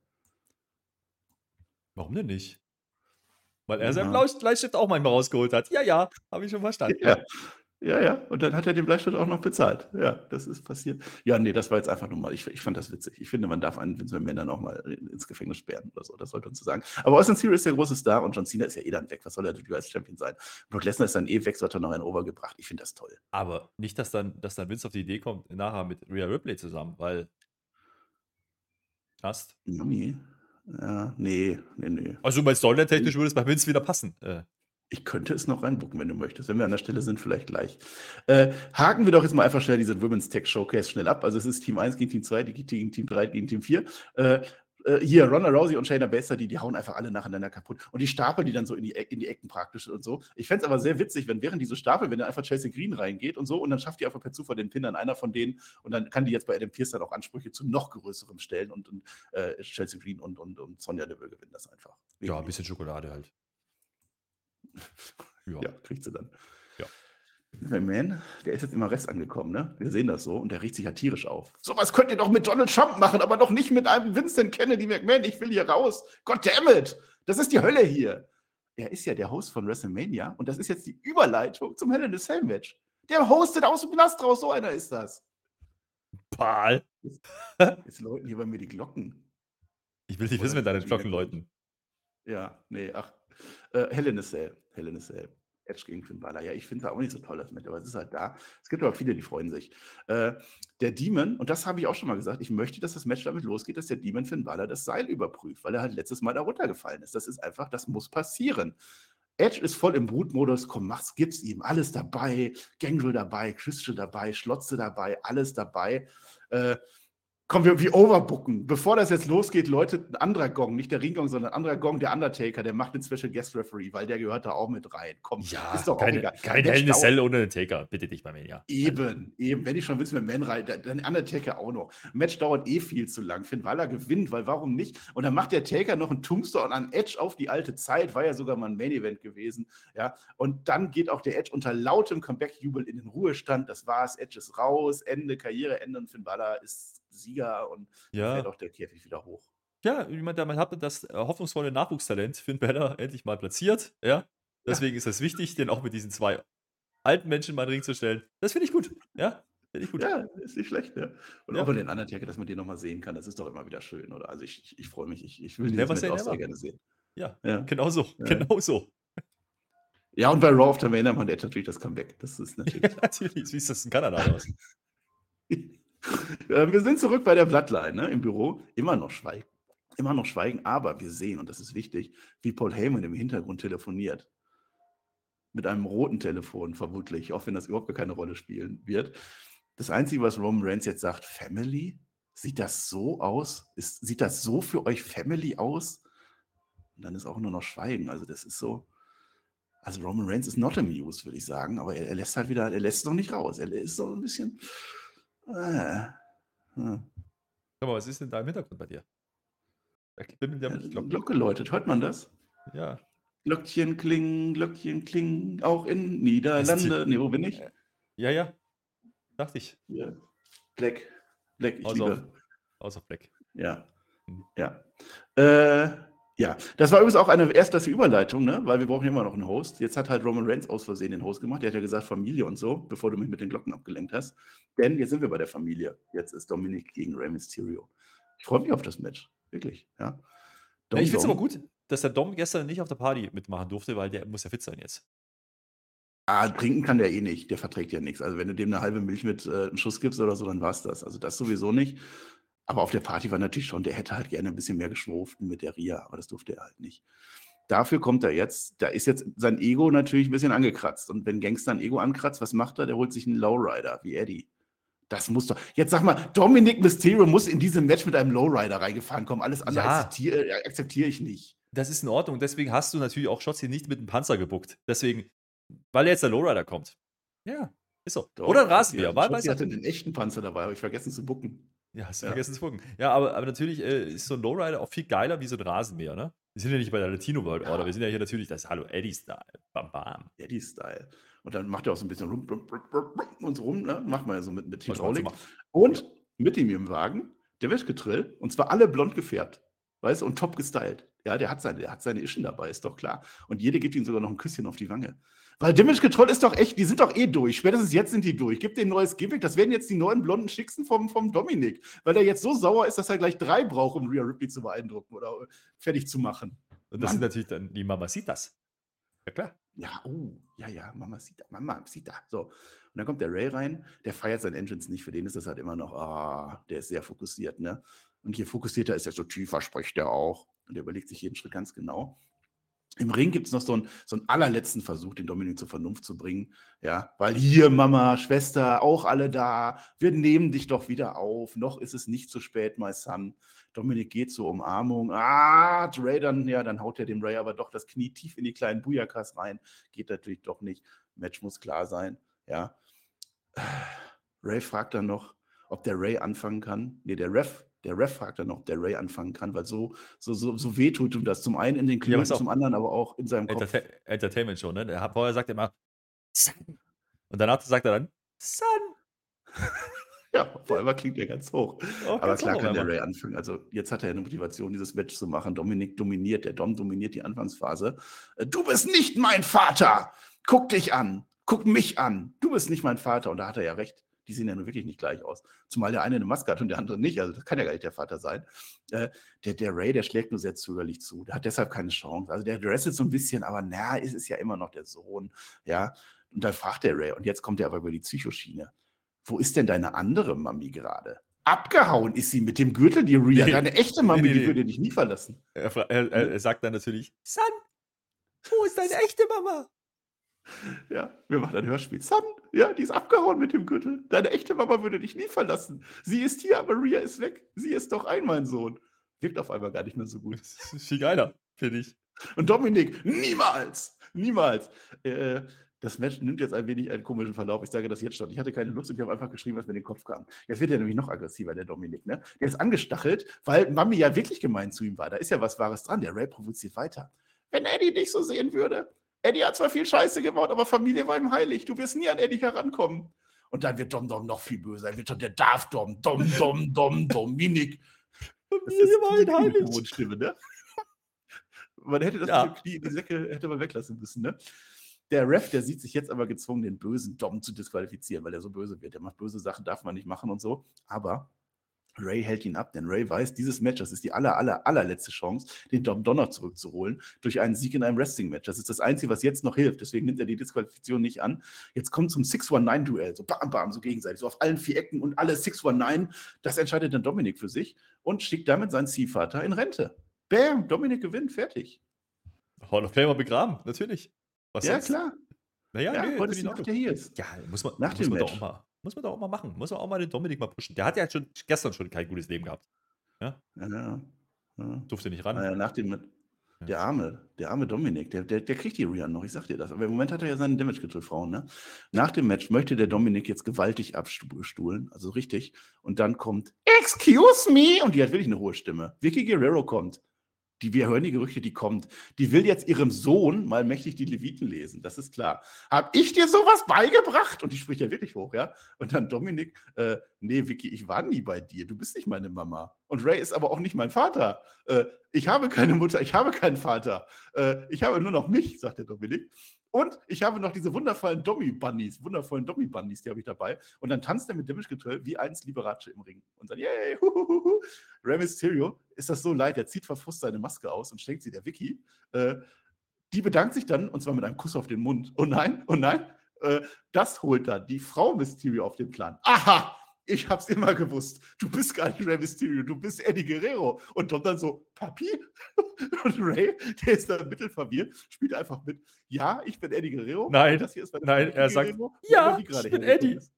[1.95, 2.61] Warum denn nicht?
[3.67, 3.93] Weil er Ja.
[3.93, 5.71] seinen Bleistift auch manchmal rausgeholt hat.
[5.71, 6.99] Ja, ja, habe ich schon verstanden.
[7.01, 7.19] Ja.
[7.85, 9.91] Ja, ja, und dann hat er den Bleistift auch noch bezahlt.
[9.93, 11.03] Ja, das ist passiert.
[11.25, 13.21] Ja, nee, das war jetzt einfach nur mal, ich, ich fand das witzig.
[13.21, 16.03] Ich finde, man darf einen Vince McMahon dann auch mal in- ins Gefängnis sperren oder
[16.03, 16.83] so, das sollte man so sagen.
[17.03, 19.21] Aber Austin Theory ist der große Star und John Cena ist ja eh dann weg.
[19.25, 20.35] Was soll er denn als Champion sein?
[20.71, 22.55] Brock Lesnar ist dann eh weg, so hat er noch einen overgebracht.
[22.59, 23.15] Ich finde das toll.
[23.31, 26.57] Aber nicht, dass dann, dass dann Vince auf die Idee kommt, nachher mit Rhea Ripley
[26.57, 27.29] zusammen, weil.
[29.23, 29.57] Hast.
[29.67, 30.17] Yummy.
[30.81, 32.17] Ja, nee, nee, nee.
[32.23, 34.15] Also bei Storyline-technisch würde es bei Vince wieder passen.
[34.23, 34.43] Äh,
[34.95, 36.49] Ich könnte es noch reinbucken, wenn du möchtest.
[36.49, 37.79] Wenn wir an der Stelle sind, vielleicht gleich.
[38.29, 41.25] Äh, haken wir doch jetzt mal einfach schnell diese Women's Tech Showcase schnell ab.
[41.25, 43.85] Also es ist Team 1 gegen Team 2, die gegen Team 3 gegen Team 4.
[44.15, 44.41] Äh,
[44.87, 47.79] äh, hier, Ronda Rousey und Shayna Baszler, die, die hauen einfach alle nacheinander kaputt.
[47.91, 50.23] Und die stapeln die dann so in die, Eck- in die Ecken praktisch und so.
[50.37, 52.71] Ich fände es aber sehr witzig, wenn während die so stapeln, wenn dann einfach Chelsea
[52.71, 55.17] Green reingeht und so und dann schafft die einfach per Zufall den Pin an einer
[55.17, 57.91] von denen und dann kann die jetzt bei Adam Pierce dann auch Ansprüche zu noch
[57.91, 59.03] größerem stellen und, und
[59.33, 61.97] äh, Chelsea Green und, und, und Sonja Deville gewinnen das einfach.
[62.21, 63.33] ja, ein bisschen Schokolade halt.
[65.47, 65.61] Ja.
[65.61, 66.31] Ja, kriegt sie dann.
[66.79, 66.87] Ja.
[67.61, 69.75] McMahon, der ist jetzt immer Rest angekommen, ne?
[69.79, 71.53] Wir sehen das so und der riecht sich ja tierisch auf.
[71.61, 74.87] Sowas könnt ihr doch mit Donald Trump machen, aber doch nicht mit einem Vincent Kennedy
[74.87, 75.23] McMahon.
[75.25, 76.03] Ich will hier raus.
[76.25, 76.97] God damn it!
[77.27, 78.27] Das ist die Hölle hier.
[78.77, 82.05] Er ist ja der Host von WrestleMania und das ist jetzt die Überleitung zum Hell
[82.05, 82.79] in a Cell Match.
[83.11, 85.23] Der hostet aus dem Knast raus, so einer ist das.
[86.31, 86.85] Pal.
[87.85, 89.29] Jetzt läuten hier bei mir die Glocken.
[90.07, 91.51] Ich will nicht Oder wissen, wenn deine Glocken läuten.
[92.25, 93.13] Ja, nee, ach.
[93.75, 94.57] Äh, Hell in a Cell.
[94.71, 95.29] Hell in Cell.
[95.67, 96.43] Edge gegen Finn Balor.
[96.43, 98.37] Ja, ich finde es auch nicht so toll, das Match, aber es ist halt da.
[98.63, 99.71] Es gibt aber viele, die freuen sich.
[100.07, 100.33] Äh,
[100.81, 103.25] der Demon, und das habe ich auch schon mal gesagt, ich möchte, dass das Match
[103.25, 106.35] damit losgeht, dass der Demon Finn Balor das Seil überprüft, weil er halt letztes Mal
[106.35, 107.15] da runtergefallen ist.
[107.15, 108.75] Das ist einfach, das muss passieren.
[109.37, 114.33] Edge ist voll im Brutmodus, komm, mach's, gib's ihm, alles dabei, Gangrel dabei, Christian dabei,
[114.33, 116.07] Schlotze dabei, alles dabei.
[116.51, 116.77] Äh,
[117.47, 118.67] Komm, wir, wir overbooken.
[118.67, 122.01] Bevor das jetzt losgeht, läutet ein anderer Gong, nicht der Ringgong, sondern ein anderer Gong,
[122.01, 125.17] der Undertaker, der macht den Special Guest Referee, weil der gehört da auch mit rein.
[125.21, 126.33] Komm, Ja, ist doch auch keine, egal.
[126.43, 127.87] kein Hell Cell ohne den Taker.
[127.91, 128.65] Bitte dich bei mir, ja.
[128.67, 129.67] Eben, eben.
[129.67, 131.91] Wenn ich schon willst, mit Man rein, dann Undertaker auch noch.
[132.15, 133.45] Match dauert eh viel zu lang.
[133.45, 134.99] Finn Balor gewinnt, weil warum nicht?
[135.13, 138.25] Und dann macht der Taker noch einen Tombstone an Edge auf die alte Zeit, war
[138.25, 139.67] ja sogar mal ein Main Event gewesen.
[139.95, 143.69] Ja, und dann geht auch der Edge unter lautem Comeback-Jubel in den Ruhestand.
[143.69, 144.17] Das war's.
[144.17, 148.35] Edge ist raus, Ende, Karriereende und Finn Balor ist Sieger und Ja.
[148.35, 149.43] fällt auch der Käfig wieder hoch.
[149.85, 153.95] Ja, ich meine, man hat das äh, hoffnungsvolle Nachwuchstalent Finn Balor endlich mal platziert.
[154.03, 154.27] Ja.
[154.67, 156.43] Deswegen ist es wichtig, den auch mit diesen zwei
[157.03, 158.23] alten Menschen mal in den Ring zu stellen.
[158.41, 158.95] Das finde ich gut.
[159.13, 160.01] Ja, finde ich gut.
[160.01, 161.15] Ja, ist nicht schlecht, ne?
[161.47, 161.63] Und Ja.
[161.63, 163.83] auch bei den Undertaker, dass man den nochmal sehen kann, das ist doch immer wieder
[163.83, 164.31] schön, oder?
[164.31, 166.37] Also ich, ich, ich freue mich, ich, ich will Match auch sehr never.
[166.39, 166.81] gerne sehen.
[167.15, 167.61] Ja, Ja.
[167.61, 168.07] genau so.
[168.19, 168.25] Ja.
[168.25, 168.91] Genau so.
[170.17, 172.19] Ja, und bei Raw of the Main hat Edge natürlich das Comeback.
[172.21, 172.97] Das ist Ja, natürlich.
[172.97, 173.53] natürlich.
[173.53, 174.25] Wie ist das in Kanada?
[175.51, 175.57] Äh,
[176.49, 178.63] wir sind zurück bei der Bloodline ne, im Büro.
[178.75, 179.47] Immer noch schweigen.
[179.97, 183.61] Immer noch schweigen, aber wir sehen, und das ist wichtig, wie Paul Heyman im Hintergrund
[183.61, 184.29] telefoniert.
[185.53, 189.17] Mit einem roten Telefon, vermutlich, auch wenn das überhaupt keine Rolle spielen wird.
[189.77, 191.99] Das Einzige, was Roman Reigns jetzt sagt, Family?
[192.37, 193.67] Sieht das so aus?
[193.77, 196.03] Ist, sieht das so für euch Family aus?
[196.97, 198.09] Und dann ist auch nur noch Schweigen.
[198.11, 198.89] Also, das ist so.
[199.83, 202.73] Also, Roman Reigns ist not amused, würde ich sagen, aber er, er lässt halt wieder,
[202.73, 203.59] er lässt es noch nicht raus.
[203.59, 204.59] Er ist so ein bisschen.
[205.47, 206.09] Äh,
[206.75, 207.11] hm.
[207.81, 209.05] Sag mal, was ist denn da im Hintergrund bei dir?
[210.17, 211.11] Da bimmelt ja Ja, mit Glocken.
[211.11, 212.31] Glocke läutet, hört man das?
[212.73, 212.99] Ja.
[213.45, 217.05] Glöckchen klingen, Glöckchen klingen, auch in Niederlande.
[217.07, 217.61] Nee, wo bin ich?
[218.17, 218.53] Ja, ja.
[219.37, 219.77] Dachte ich.
[219.87, 220.19] Hier.
[220.77, 221.03] Black.
[221.59, 222.33] Black, ich Also, liebe.
[222.79, 223.29] Außer Black.
[223.53, 223.87] Ja.
[224.27, 224.45] Hm.
[224.57, 224.83] Ja.
[225.37, 225.97] Äh,
[226.37, 228.61] ja, das war übrigens auch eine erstklasse Überleitung, ne?
[228.65, 229.79] weil wir brauchen immer noch einen Host.
[229.79, 231.63] Jetzt hat halt Roman Reigns aus Versehen den Host gemacht.
[231.63, 234.35] Der hat ja gesagt Familie und so, bevor du mich mit den Glocken abgelenkt hast.
[234.77, 235.97] Denn jetzt sind wir bei der Familie.
[236.13, 237.89] Jetzt ist Dominik gegen Rey Mysterio.
[238.39, 239.31] Ich freue mich auf das Match.
[239.53, 240.19] Wirklich, ja.
[240.89, 243.69] Dom, ich finde es aber gut, dass der Dom gestern nicht auf der Party mitmachen
[243.69, 245.07] durfte, weil der muss ja fit sein jetzt.
[246.27, 247.51] Ah, trinken kann der eh nicht.
[247.51, 248.23] Der verträgt ja nichts.
[248.23, 250.61] Also wenn du dem eine halbe Milch mit äh, einem Schuss gibst oder so, dann
[250.61, 251.05] war's das.
[251.05, 251.99] Also das sowieso nicht.
[252.67, 255.47] Aber auf der Party war natürlich schon, der hätte halt gerne ein bisschen mehr geschwurften
[255.49, 257.03] mit der Ria, aber das durfte er halt nicht.
[257.69, 261.09] Dafür kommt er jetzt, da ist jetzt sein Ego natürlich ein bisschen angekratzt.
[261.11, 262.87] Und wenn Gangster ein Ego ankratzt, was macht er?
[262.87, 264.49] Der holt sich einen Lowrider, wie Eddie.
[265.09, 265.59] Das muss doch.
[265.75, 269.43] Jetzt sag mal, Dominic Mysterio muss in diesem Match mit einem Lowrider reingefahren kommen.
[269.43, 270.01] Alles andere Ja.
[270.01, 271.57] akzeptiere äh, akzeptiere ich nicht.
[271.73, 272.39] Das ist in Ordnung.
[272.39, 274.79] Deswegen hast du natürlich auch Shotzi nicht mit dem Panzer gebuckt.
[274.89, 275.25] Deswegen,
[275.93, 276.97] weil jetzt der Lowrider kommt.
[277.47, 277.73] Ja,
[278.07, 278.29] ist so.
[278.35, 279.09] Doch, Oder ein Rasenmäher.
[279.09, 281.71] hat- Weil, weißt hatte den echten Panzer dabei, habe ich vergessen zu bucken.
[281.95, 282.33] Ja, hast du Ja.
[282.33, 282.81] vergessen zu gucken.
[282.99, 285.63] Ja, aber, aber natürlich äh, ist so ein Lowrider auch viel geiler wie so ein
[285.63, 286.33] Rasenmäher, ne?
[286.55, 287.81] Wir sind ja nicht bei der Latino World Order.
[287.81, 287.87] Ja.
[287.87, 289.41] Wir sind ja hier natürlich das Hallo Eddie-Style.
[289.73, 290.31] Bam, bam.
[290.37, 291.09] Eddie-Style.
[291.43, 294.01] Und dann macht er auch so ein bisschen rum, rum, rum, und so rum, ne?
[294.07, 295.27] Macht man ja so mit, mit Hydraulik.
[295.73, 296.05] Und
[296.37, 299.61] mit ihm im Wagen, der wird getrillt und zwar alle blond gefärbt.
[300.01, 301.09] Weißt du, und top gestylt.
[301.25, 303.25] Ja, der hat seine, der hat seine Ischen dabei, ist doch klar.
[303.49, 305.19] Und jede gibt ihm sogar noch ein Küsschen auf die Wange.
[305.61, 307.59] Weil Damage Control ist doch echt, die sind doch eh durch.
[307.59, 308.59] Spätestens jetzt sind die durch.
[308.59, 309.41] Gib denen ein neues Gimmick.
[309.41, 311.85] Das werden jetzt die neuen blonden Schicksten vom, vom Dominik.
[312.03, 314.63] Weil der jetzt so sauer ist, dass er gleich drei braucht, um Rhea Ripley zu
[314.63, 315.33] beeindrucken oder
[315.79, 316.57] fertig zu machen.
[316.91, 317.13] Und das Mann.
[317.13, 318.57] sind natürlich dann die Mamacitas.
[319.27, 319.55] Ja, klar.
[319.77, 322.15] Ja, oh, ja, ja, Mama sieht da, Mama sieht da.
[322.31, 322.43] So.
[322.43, 322.53] Und
[322.95, 325.59] dann kommt der Ray rein, der feiert sein Entrance nicht, für den ist das halt
[325.59, 327.83] immer noch, ah, der ist sehr fokussiert, ne?
[328.23, 330.47] Und je fokussierter ist er, so tiefer spricht er auch.
[330.69, 332.19] Und er überlegt sich jeden Schritt ganz genau.
[332.99, 336.05] Im Ring gibt es noch so einen, so einen allerletzten Versuch, den Dominik zur Vernunft
[336.05, 336.53] zu bringen.
[336.81, 339.79] Ja, weil hier, Mama, Schwester, auch alle da.
[339.99, 341.57] Wir nehmen dich doch wieder auf.
[341.57, 343.35] Noch ist es nicht zu spät, my son.
[343.73, 345.11] Dominik geht zur Umarmung.
[345.13, 348.45] Ah, Ray dann, ja, dann haut er dem Ray aber doch das Knie tief in
[348.45, 349.59] die kleinen Bujakas rein.
[349.93, 350.85] Geht natürlich doch nicht.
[351.17, 352.17] Match muss klar sein.
[352.47, 352.77] Ja.
[354.43, 355.35] Ray fragt dann noch,
[355.69, 357.01] ob der Ray anfangen kann.
[357.05, 359.95] Nee, der Ref, der Ref fragt dann noch, ob der Ray anfangen kann, weil so,
[360.19, 361.43] so, so, so weh tut ihm das.
[361.43, 363.63] Zum einen in den Knien, zum anderen aber auch in seinem Kopf.
[363.63, 364.87] Entertain Entertainment Show, ne?
[364.87, 365.73] Der vorher sagt er immer,
[366.33, 366.79] Son.
[367.29, 368.09] Und danach sagt er dann,
[368.39, 368.67] Son.
[370.35, 371.79] Ja, vor allem klingt er ganz hoch.
[372.09, 372.87] Oh, Aber ganz klar hoch kann der.
[372.87, 373.37] Ray anfangen.
[373.37, 375.55] Also jetzt hat er eine Motivation, dieses Match zu machen.
[375.55, 377.97] Dominik dominiert, der Dom dominiert die Anfangsphase.
[378.37, 380.13] Äh, Du bist nicht mein Vater!
[380.47, 381.25] Guck dich an!
[381.47, 382.35] Guck mich an!
[382.41, 383.31] Du bist nicht mein Vater.
[383.31, 384.04] Und da hat er ja recht.
[384.27, 385.43] Die sehen ja nun wirklich nicht gleich aus.
[385.69, 387.21] Zumal der eine eine Maske hat und der andere nicht.
[387.21, 388.45] Also das kann ja gar nicht der Vater sein.
[388.91, 389.09] Äh,
[389.45, 391.25] der, der Ray, der schlägt nur sehr zögerlich zu.
[391.25, 392.33] Der hat deshalb keine Chance.
[392.33, 395.33] Also der wrestelt so ein bisschen, aber na, ist es ja immer noch der Sohn.
[395.65, 395.95] Ja.
[396.31, 398.73] Und dann fragt der Ray, und jetzt kommt er aber über die Psychoschiene.
[399.25, 401.21] Wo ist denn deine andere Mami gerade?
[401.45, 403.45] Abgehauen ist sie mit dem Gürtel, die Rhea.
[403.45, 403.53] Nee.
[403.53, 405.43] Deine echte Mami, Nee, nee, die würde dich nie verlassen.
[405.53, 407.45] Er, er, er, er sagt dann natürlich, Son,
[408.51, 409.69] wo ist deine echte Mama?
[410.91, 412.03] Ja, wir machen ein Hörspiel.
[412.03, 412.23] Son,
[412.53, 414.05] Ja, die ist abgehauen mit dem Gürtel.
[414.09, 415.85] Deine echte Mama würde dich nie verlassen.
[416.03, 417.47] Sie ist hier, aber Rhea ist weg.
[417.55, 418.79] Sie ist doch ein, mein Sohn.
[419.21, 420.41] Wirkt auf einmal gar nicht mehr so gut.
[420.41, 421.97] Das ist viel geiler, finde ich.
[422.37, 424.69] Und Dominik, niemals, niemals.
[425.03, 425.43] Äh,
[425.81, 427.63] das Match nimmt jetzt ein wenig einen komischen Verlauf.
[427.63, 428.31] Ich sage das jetzt schon.
[428.31, 430.25] Ich hatte keine Lust und ich habe einfach geschrieben, was mir in den Kopf kam.
[430.49, 432.07] Jetzt wird er nämlich noch aggressiver, der Dominik.
[432.07, 432.23] Ne?
[432.41, 435.11] Der ist angestachelt, weil Mami ja wirklich gemein zu ihm war.
[435.11, 436.01] Da ist ja was Wahres dran.
[436.01, 437.13] Der Ray provoziert weiter.
[437.51, 438.89] Wenn Eddie dich so sehen würde.
[439.25, 441.65] Eddie hat zwar viel Scheiße gebaut, aber Familie war ihm heilig.
[441.65, 443.11] Du wirst nie an Eddie herankommen.
[443.51, 444.89] Und dann wird Dom Dom noch viel böser.
[444.89, 447.81] Dann wird schon der Darf Dom, Dom Dom Dom Dominik.
[448.51, 449.89] Familie war ihm heilig.
[449.89, 450.37] Stimme, ne?
[451.83, 452.49] Man hätte das Ja.
[452.49, 454.37] Knie in die Säcke hätte man weglassen müssen, ne?
[455.11, 458.43] Der Ref, der sieht sich jetzt aber gezwungen, den bösen Dom zu disqualifizieren, weil er
[458.43, 458.93] so böse wird.
[458.93, 460.67] Der macht böse Sachen, darf man nicht machen und so.
[460.87, 461.31] Aber
[461.99, 465.11] Ray hält ihn ab, denn Ray weiß, dieses Match, das ist die aller, aller, allerletzte
[465.11, 468.47] Chance, den Dom Donner zurückzuholen durch einen Sieg in einem Wrestling-Match.
[468.47, 469.81] Das ist das Einzige, was jetzt noch hilft.
[469.81, 471.43] Deswegen nimmt er die Disqualifikation nicht an.
[471.75, 475.19] Jetzt kommt zum 619-Duell, so bam, bam, so gegenseitig, so auf allen vier Ecken und
[475.19, 476.13] alle 619.
[476.43, 479.97] Das entscheidet dann Dominik für sich und schickt damit seinen Ziehvater in Rente.
[480.29, 481.81] Bam, Dominik gewinnt, fertig.
[482.71, 484.13] Hall of Famer begraben, natürlich.
[484.53, 484.87] Was ja, sonst?
[484.87, 485.13] klar.
[485.73, 487.11] Naja, Ja, nee, heute ist die Nacht der Heels.
[487.17, 488.43] Ja, muss man, Nach muss dem man doch Match.
[488.43, 489.55] auch mal, muss man doch auch mal machen.
[489.57, 490.75] Muss man auch mal den Dominik mal pushen.
[490.75, 492.69] Der hat ja schon gestern schon kein gutes Leben gehabt.
[493.21, 494.01] Ja, ja.
[494.59, 494.83] ja.
[494.89, 495.37] Durfte nicht ran.
[495.37, 495.91] Naja, nach dem,
[496.61, 496.67] Ja.
[496.67, 499.57] der arme, der arme Dominik, der, der, der kriegt die Rian noch, ich sag dir
[499.57, 499.73] das.
[499.73, 501.47] Aber im Moment hat er ja seinen Damage getötet, Frauen, ne?
[501.93, 505.53] Nach dem Match möchte der Dominik jetzt gewaltig abstuhlen, also richtig.
[505.83, 508.97] Und dann kommt, excuse me, und die hat wirklich eine hohe Stimme.
[509.01, 510.01] Vicky Guerrero kommt.
[510.63, 511.89] Die, wir hören die Gerüchte, die kommt.
[512.19, 515.43] Die will jetzt ihrem Sohn mal mächtig die Leviten lesen, das ist klar.
[515.71, 517.43] Hab ich dir sowas beigebracht?
[517.43, 518.53] Und die spricht ja wirklich hoch, ja?
[518.79, 521.67] Und dann Dominik, äh, nee, Vicky, ich war nie bei dir.
[521.67, 522.75] Du bist nicht meine Mama.
[522.87, 524.41] Und Ray ist aber auch nicht mein Vater.
[524.67, 527.07] Äh, ich habe keine Mutter, ich habe keinen Vater.
[527.35, 529.31] Äh, ich habe nur noch mich, sagt der Dominik.
[529.75, 533.59] Und ich habe noch diese wundervollen Dommy-Bunnies, wundervollen Dommy-Bunnies, die habe ich dabei.
[533.81, 536.23] Und dann tanzt er mit Damage Control wie eins Liberace im Ring.
[536.37, 537.61] Und dann, yay, huhuhuhu.
[538.05, 541.33] Rey Mysterio ist das so leid, er zieht verfrust seine Maske aus und schenkt sie
[541.33, 541.83] der Vicky.
[542.13, 542.37] Äh,
[543.13, 545.13] die bedankt sich dann, und zwar mit einem Kuss auf den Mund.
[545.17, 546.07] Oh nein, oh nein.
[546.43, 546.61] Äh,
[546.93, 549.19] das holt dann die Frau Mysterio auf den Plan.
[549.25, 549.77] Aha!
[550.07, 551.23] Ich hab's immer gewusst.
[551.39, 553.81] Du bist gar nicht Rey Mysterio, du bist Eddie Guerrero.
[553.95, 555.09] Und Dom dann so, Papi?
[556.05, 558.83] Und Ray, der ist da mittelverwirrt, spielt einfach mit.
[559.09, 560.29] Ja, ich bin Eddie Guerrero.
[560.31, 563.15] Nein, das hier ist nein, Frau er sagt, Guerrero, ja, ich bin Eddie.
[563.15, 563.33] ist.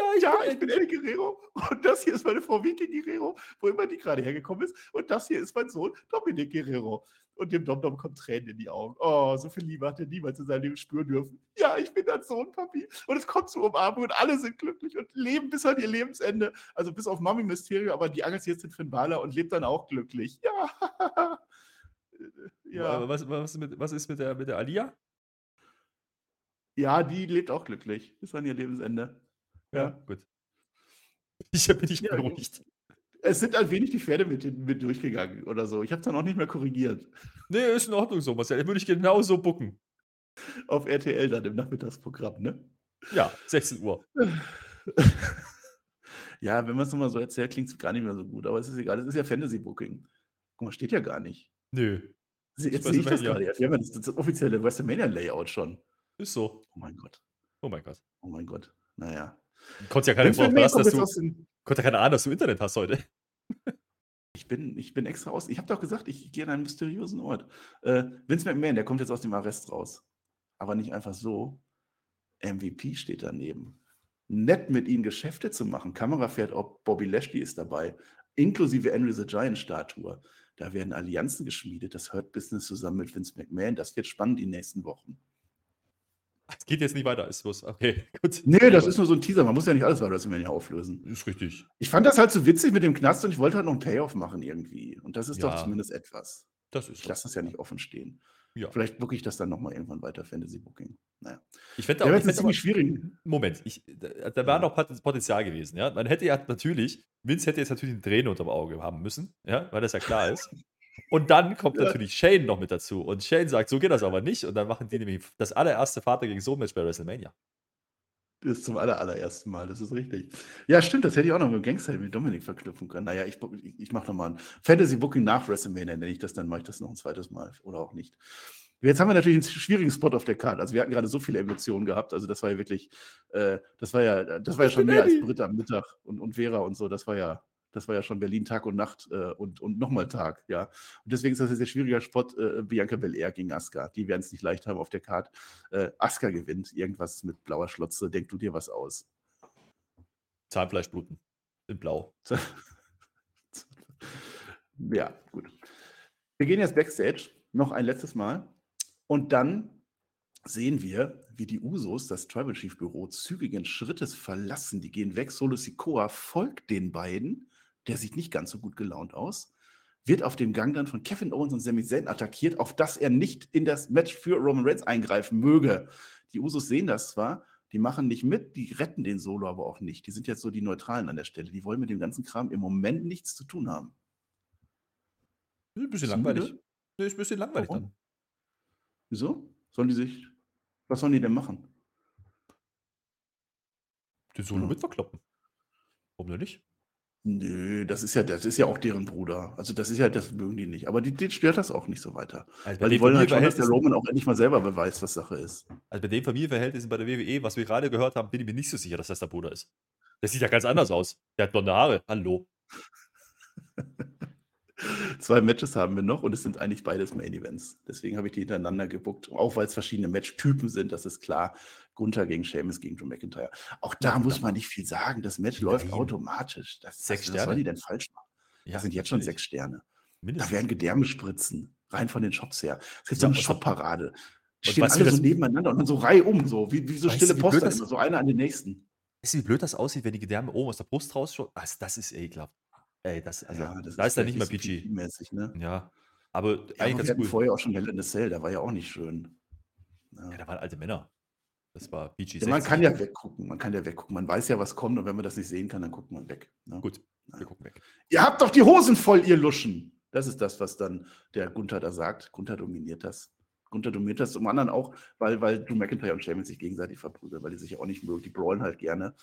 [0.00, 1.40] Ja, Ja, bin ich bin Eddie Guerrero
[1.70, 4.74] und das hier ist meine Frau Vicky Guerrero, wo immer die gerade hergekommen ist.
[4.92, 7.06] Und das hier ist mein Sohn Dominik Guerrero.
[7.34, 8.94] Und dem Dom Dom kommt Tränen in die Augen.
[8.98, 11.40] Oh, so viel Liebe hat er niemals in seinem Leben spüren dürfen.
[11.56, 12.86] Ja, ich bin dein Sohn, Papi.
[13.06, 16.52] Und es kommt zur Umarmung und alle sind glücklich und leben bis an ihr Lebensende.
[16.74, 19.64] Also bis auf Mami Mysterio, aber die angelt jetzt in Finn Balor und lebt dann
[19.64, 20.38] auch glücklich.
[20.42, 21.38] Ja.
[22.64, 23.08] Ja.
[23.08, 24.94] Was, was, ist mit, was ist mit der, mit der Alia?
[26.76, 29.20] ja, die lebt auch glücklich bis an ihr Lebensende.
[29.72, 29.90] Ja.
[30.06, 30.18] gut.
[31.52, 32.62] Ich bin nicht Ja, beruhigt.
[33.22, 35.82] Es sind ein wenig die Pferde mit, mit durchgegangen oder so.
[35.82, 37.04] Ich habe es dann auch nicht mehr korrigiert.
[37.48, 38.64] Nee, ist in Ordnung so, Marcel.
[38.66, 39.80] Würde ich genau so bucken.
[40.68, 42.62] Auf RTL dann im Nachmittagsprogramm, ne?
[43.12, 44.04] Ja, 16 Uhr.
[46.40, 48.58] ja, wenn man es nochmal so erzählt, klingt es gar nicht mehr so gut, aber
[48.58, 50.06] es ist egal, es ist ja Fantasy-Booking.
[50.56, 51.50] Guck mal, steht ja gar nicht.
[51.72, 52.00] Nö,
[52.58, 53.40] Jetzt sehe ich das gerade.
[53.56, 55.78] Wir haben ja das, das offizielle WrestleMania-Layout schon.
[56.18, 56.62] ist so.
[56.74, 57.22] Oh mein Gott.
[57.62, 58.02] Oh mein Gott.
[58.20, 58.74] Oh mein Gott.
[58.96, 59.39] Naja.
[59.88, 62.98] Konntest ja keine McMahon dass du, konnte keine Ahnung, dass du Internet hast heute.
[64.34, 65.48] ich, bin, ich bin extra aus.
[65.48, 67.46] Ich habe doch gesagt, ich gehe an einen mysteriösen Ort.
[67.82, 70.04] Äh, Vince McMahon, der kommt jetzt aus dem Arrest raus.
[70.58, 71.58] Aber nicht einfach so.
[72.42, 73.78] MVP steht daneben.
[74.28, 75.92] Nett mit ihm Geschäfte zu machen.
[75.92, 77.96] Kamera fährt, ob Bobby Lashley ist dabei.
[78.36, 80.22] Inklusive Andrew the Giant Statue.
[80.56, 81.94] Da werden Allianzen geschmiedet.
[81.94, 83.74] Das Hurt Business zusammen mit Vince McMahon.
[83.74, 85.18] Das wird spannend die nächsten Wochen.
[86.58, 87.64] Es geht jetzt nicht weiter, ist bloß.
[87.64, 88.42] Okay, gut.
[88.44, 89.44] Nee, das ist nur so ein Teaser.
[89.44, 91.04] Man muss ja nicht alles bei WrestleMania auflösen.
[91.04, 91.64] Ist richtig.
[91.78, 93.80] Ich fand das halt so witzig mit dem Knast und ich wollte halt noch einen
[93.80, 94.98] Payoff machen irgendwie.
[95.00, 95.62] Und das ist doch Ja.
[95.62, 96.46] zumindest etwas.
[96.70, 98.20] Das ist Ich lasse das ja nicht offen stehen.
[98.54, 98.68] Ja.
[98.70, 100.96] Vielleicht booke ich das dann nochmal irgendwann weiter, Fantasy Booking.
[101.20, 101.40] Naja.
[101.76, 102.98] Ich fände Ja, auch, fänd aber ziemlich schwierig.
[103.22, 105.76] Moment, ich, da, da war noch Pot- Potenzial gewesen.
[105.76, 105.90] Ja?
[105.92, 109.68] Man hätte ja natürlich, Vince hätte jetzt natürlich eine Träne unterm Auge haben müssen, ja?
[109.72, 110.50] weil das ja klar ist.
[111.10, 111.84] Und dann kommt Ja.
[111.84, 113.02] natürlich Shane noch mit dazu.
[113.02, 114.44] Und Shane sagt, so geht das aber nicht.
[114.44, 117.32] Und dann machen die nämlich das allererste Vater gegen Sohn-Match bei WrestleMania.
[118.42, 120.32] Das ist zum aller, allerersten Mal, das ist richtig.
[120.66, 123.04] Ja, stimmt, das hätte ich auch noch mit Gangster mit Dominik verknüpfen können.
[123.04, 126.48] Naja, ich, ich, ich mache nochmal ein Fantasy Booking nach WrestleMania, nenne ich das, dann
[126.48, 128.14] mache ich das noch ein zweites Mal oder auch nicht.
[128.80, 130.62] Jetzt haben wir natürlich einen schwierigen Spot auf der Karte.
[130.62, 132.14] Also wir hatten gerade so viele Emotionen gehabt.
[132.14, 132.88] Also das war ja wirklich,
[133.28, 135.20] äh, das war ja, das war ja schon mehr als.
[135.20, 136.88] Britta am Mittag und, und Vera und so.
[136.88, 137.42] Das war ja,
[137.72, 140.64] Das war ja schon Berlin Tag und Nacht äh, und, und nochmal Tag, ja.
[141.04, 143.88] Und deswegen ist das ein sehr schwieriger Spot, äh, Bianca Belair gegen Asuka.
[143.88, 145.30] Die werden es nicht leicht haben auf der Karte.
[145.70, 149.06] Äh, Asuka gewinnt, irgendwas mit blauer Schlotze, denk du dir was aus.
[150.48, 151.18] Zahnfleischbluten
[151.68, 152.12] in blau.
[154.78, 155.50] ja, gut.
[156.36, 158.48] Wir gehen jetzt Backstage, noch ein letztes Mal.
[159.06, 159.70] Und dann
[160.44, 164.80] sehen wir, wie die Usos das Tribal Chief Büro zügigen Schrittes verlassen.
[164.80, 165.30] Die gehen weg.
[165.30, 167.49] Solo Sikoa folgt den beiden.
[167.90, 169.52] Der sieht nicht ganz so gut gelaunt aus.
[170.04, 173.10] Wird auf dem Gang dann von Kevin Owens und Sami Zayn attackiert, auf dass er
[173.10, 175.88] nicht in das Match für Roman Reigns eingreifen möge.
[176.32, 179.80] Die Usos sehen das zwar, die machen nicht mit, die retten den Solo aber auch
[179.80, 180.06] nicht.
[180.06, 181.50] Die sind jetzt so die Neutralen an der Stelle.
[181.50, 183.92] Die wollen mit dem ganzen Kram im Moment nichts zu tun haben.
[185.74, 186.54] Ist ein bisschen langweilig.
[186.96, 187.82] Nee, ist ein bisschen langweilig Warum?
[187.82, 187.92] dann.
[189.08, 189.52] Wieso?
[189.72, 190.28] Sollen die sich.
[190.86, 191.66] Was sollen die denn machen?
[194.36, 194.68] Den Solo ja.
[194.68, 195.18] mit verkloppen.
[196.16, 196.62] Warum denn nicht?
[197.22, 199.52] Nö, das ist ja, das ist ja auch deren Bruder.
[199.58, 200.88] Also das ist ja, das mögen die nicht.
[200.88, 202.46] Aber die, denen stört das auch nicht so weiter.
[202.64, 205.12] Also Weil die wollen halt schon, dass der Roman auch endlich mal selber beweist, was
[205.12, 205.66] Sache ist.
[205.90, 208.54] Also bei den Familienverhältnissen bei der WWE, was wir gerade gehört haben, bin ich mir
[208.54, 209.68] nicht so sicher, dass das der Bruder ist.
[210.22, 211.18] Der sieht ja ganz anders aus.
[211.36, 212.02] Der hat blonde Haare.
[212.08, 212.46] Hallo.
[215.18, 217.78] Zwei Matches haben wir noch und es sind eigentlich beides Main Events.
[217.86, 221.54] Deswegen habe ich die hintereinander gebuckt, auch weil es verschiedene Matchtypen sind, das ist klar.
[221.94, 223.50] Gunther gegen Sheamus gegen Drew McIntyre.
[223.80, 225.22] Auch da ja, muss man nicht viel sagen.
[225.22, 226.78] Das Match läuft automatisch.
[226.80, 228.26] Das, sechs also, was soll die denn falsch machen?
[228.64, 229.82] Ja, das sind jetzt schon sechs Sterne.
[230.22, 230.50] Mindestens.
[230.50, 232.78] Da werden Gedärme spritzen, rein von den Shops her.
[233.02, 234.12] Es gibt so eine Shop-Parade.
[234.62, 237.70] Stehen alle so nebeneinander und dann so reihum, so wie, wie so stille Post, immer
[237.70, 238.86] so einer an den nächsten.
[239.22, 241.48] Weißt du, wie blöd das aussieht, wenn die Gedärme oben aus der Brust rausschauen?
[241.54, 242.54] Also, das ist ekelhaft.
[243.02, 244.84] Ey, das, also, ja, das da ist, ist dann nicht mehr PG.
[244.88, 245.52] mäßig ne?
[245.58, 245.90] Ja,
[246.32, 247.24] aber ja, eigentlich aber ganz cool.
[247.24, 249.38] vorher auch schon Hell in the Cell, da war ja auch nicht schön.
[250.12, 251.10] Ja, ja da waren alte Männer.
[251.72, 252.40] Das war PG.
[252.40, 254.14] Ja, man kann ja weggucken, man kann ja weggucken.
[254.14, 256.28] Man weiß ja, was kommt und wenn man das nicht sehen kann, dann guckt man
[256.28, 256.50] weg.
[256.66, 256.80] Ne?
[256.80, 257.80] Gut, wir gucken weg.
[258.08, 259.92] Ihr habt doch die Hosen voll, ihr Luschen.
[260.10, 262.32] Das ist das, was dann der Gunther da sagt.
[262.32, 263.32] Gunther dominiert das.
[263.70, 267.42] Gunther dominiert das zum anderen auch, weil, weil Drew McIntyre und Sheamus sich gegenseitig verprügeln,
[267.42, 268.22] weil die sich ja auch nicht mögen.
[268.22, 269.14] Die brawlen halt gerne.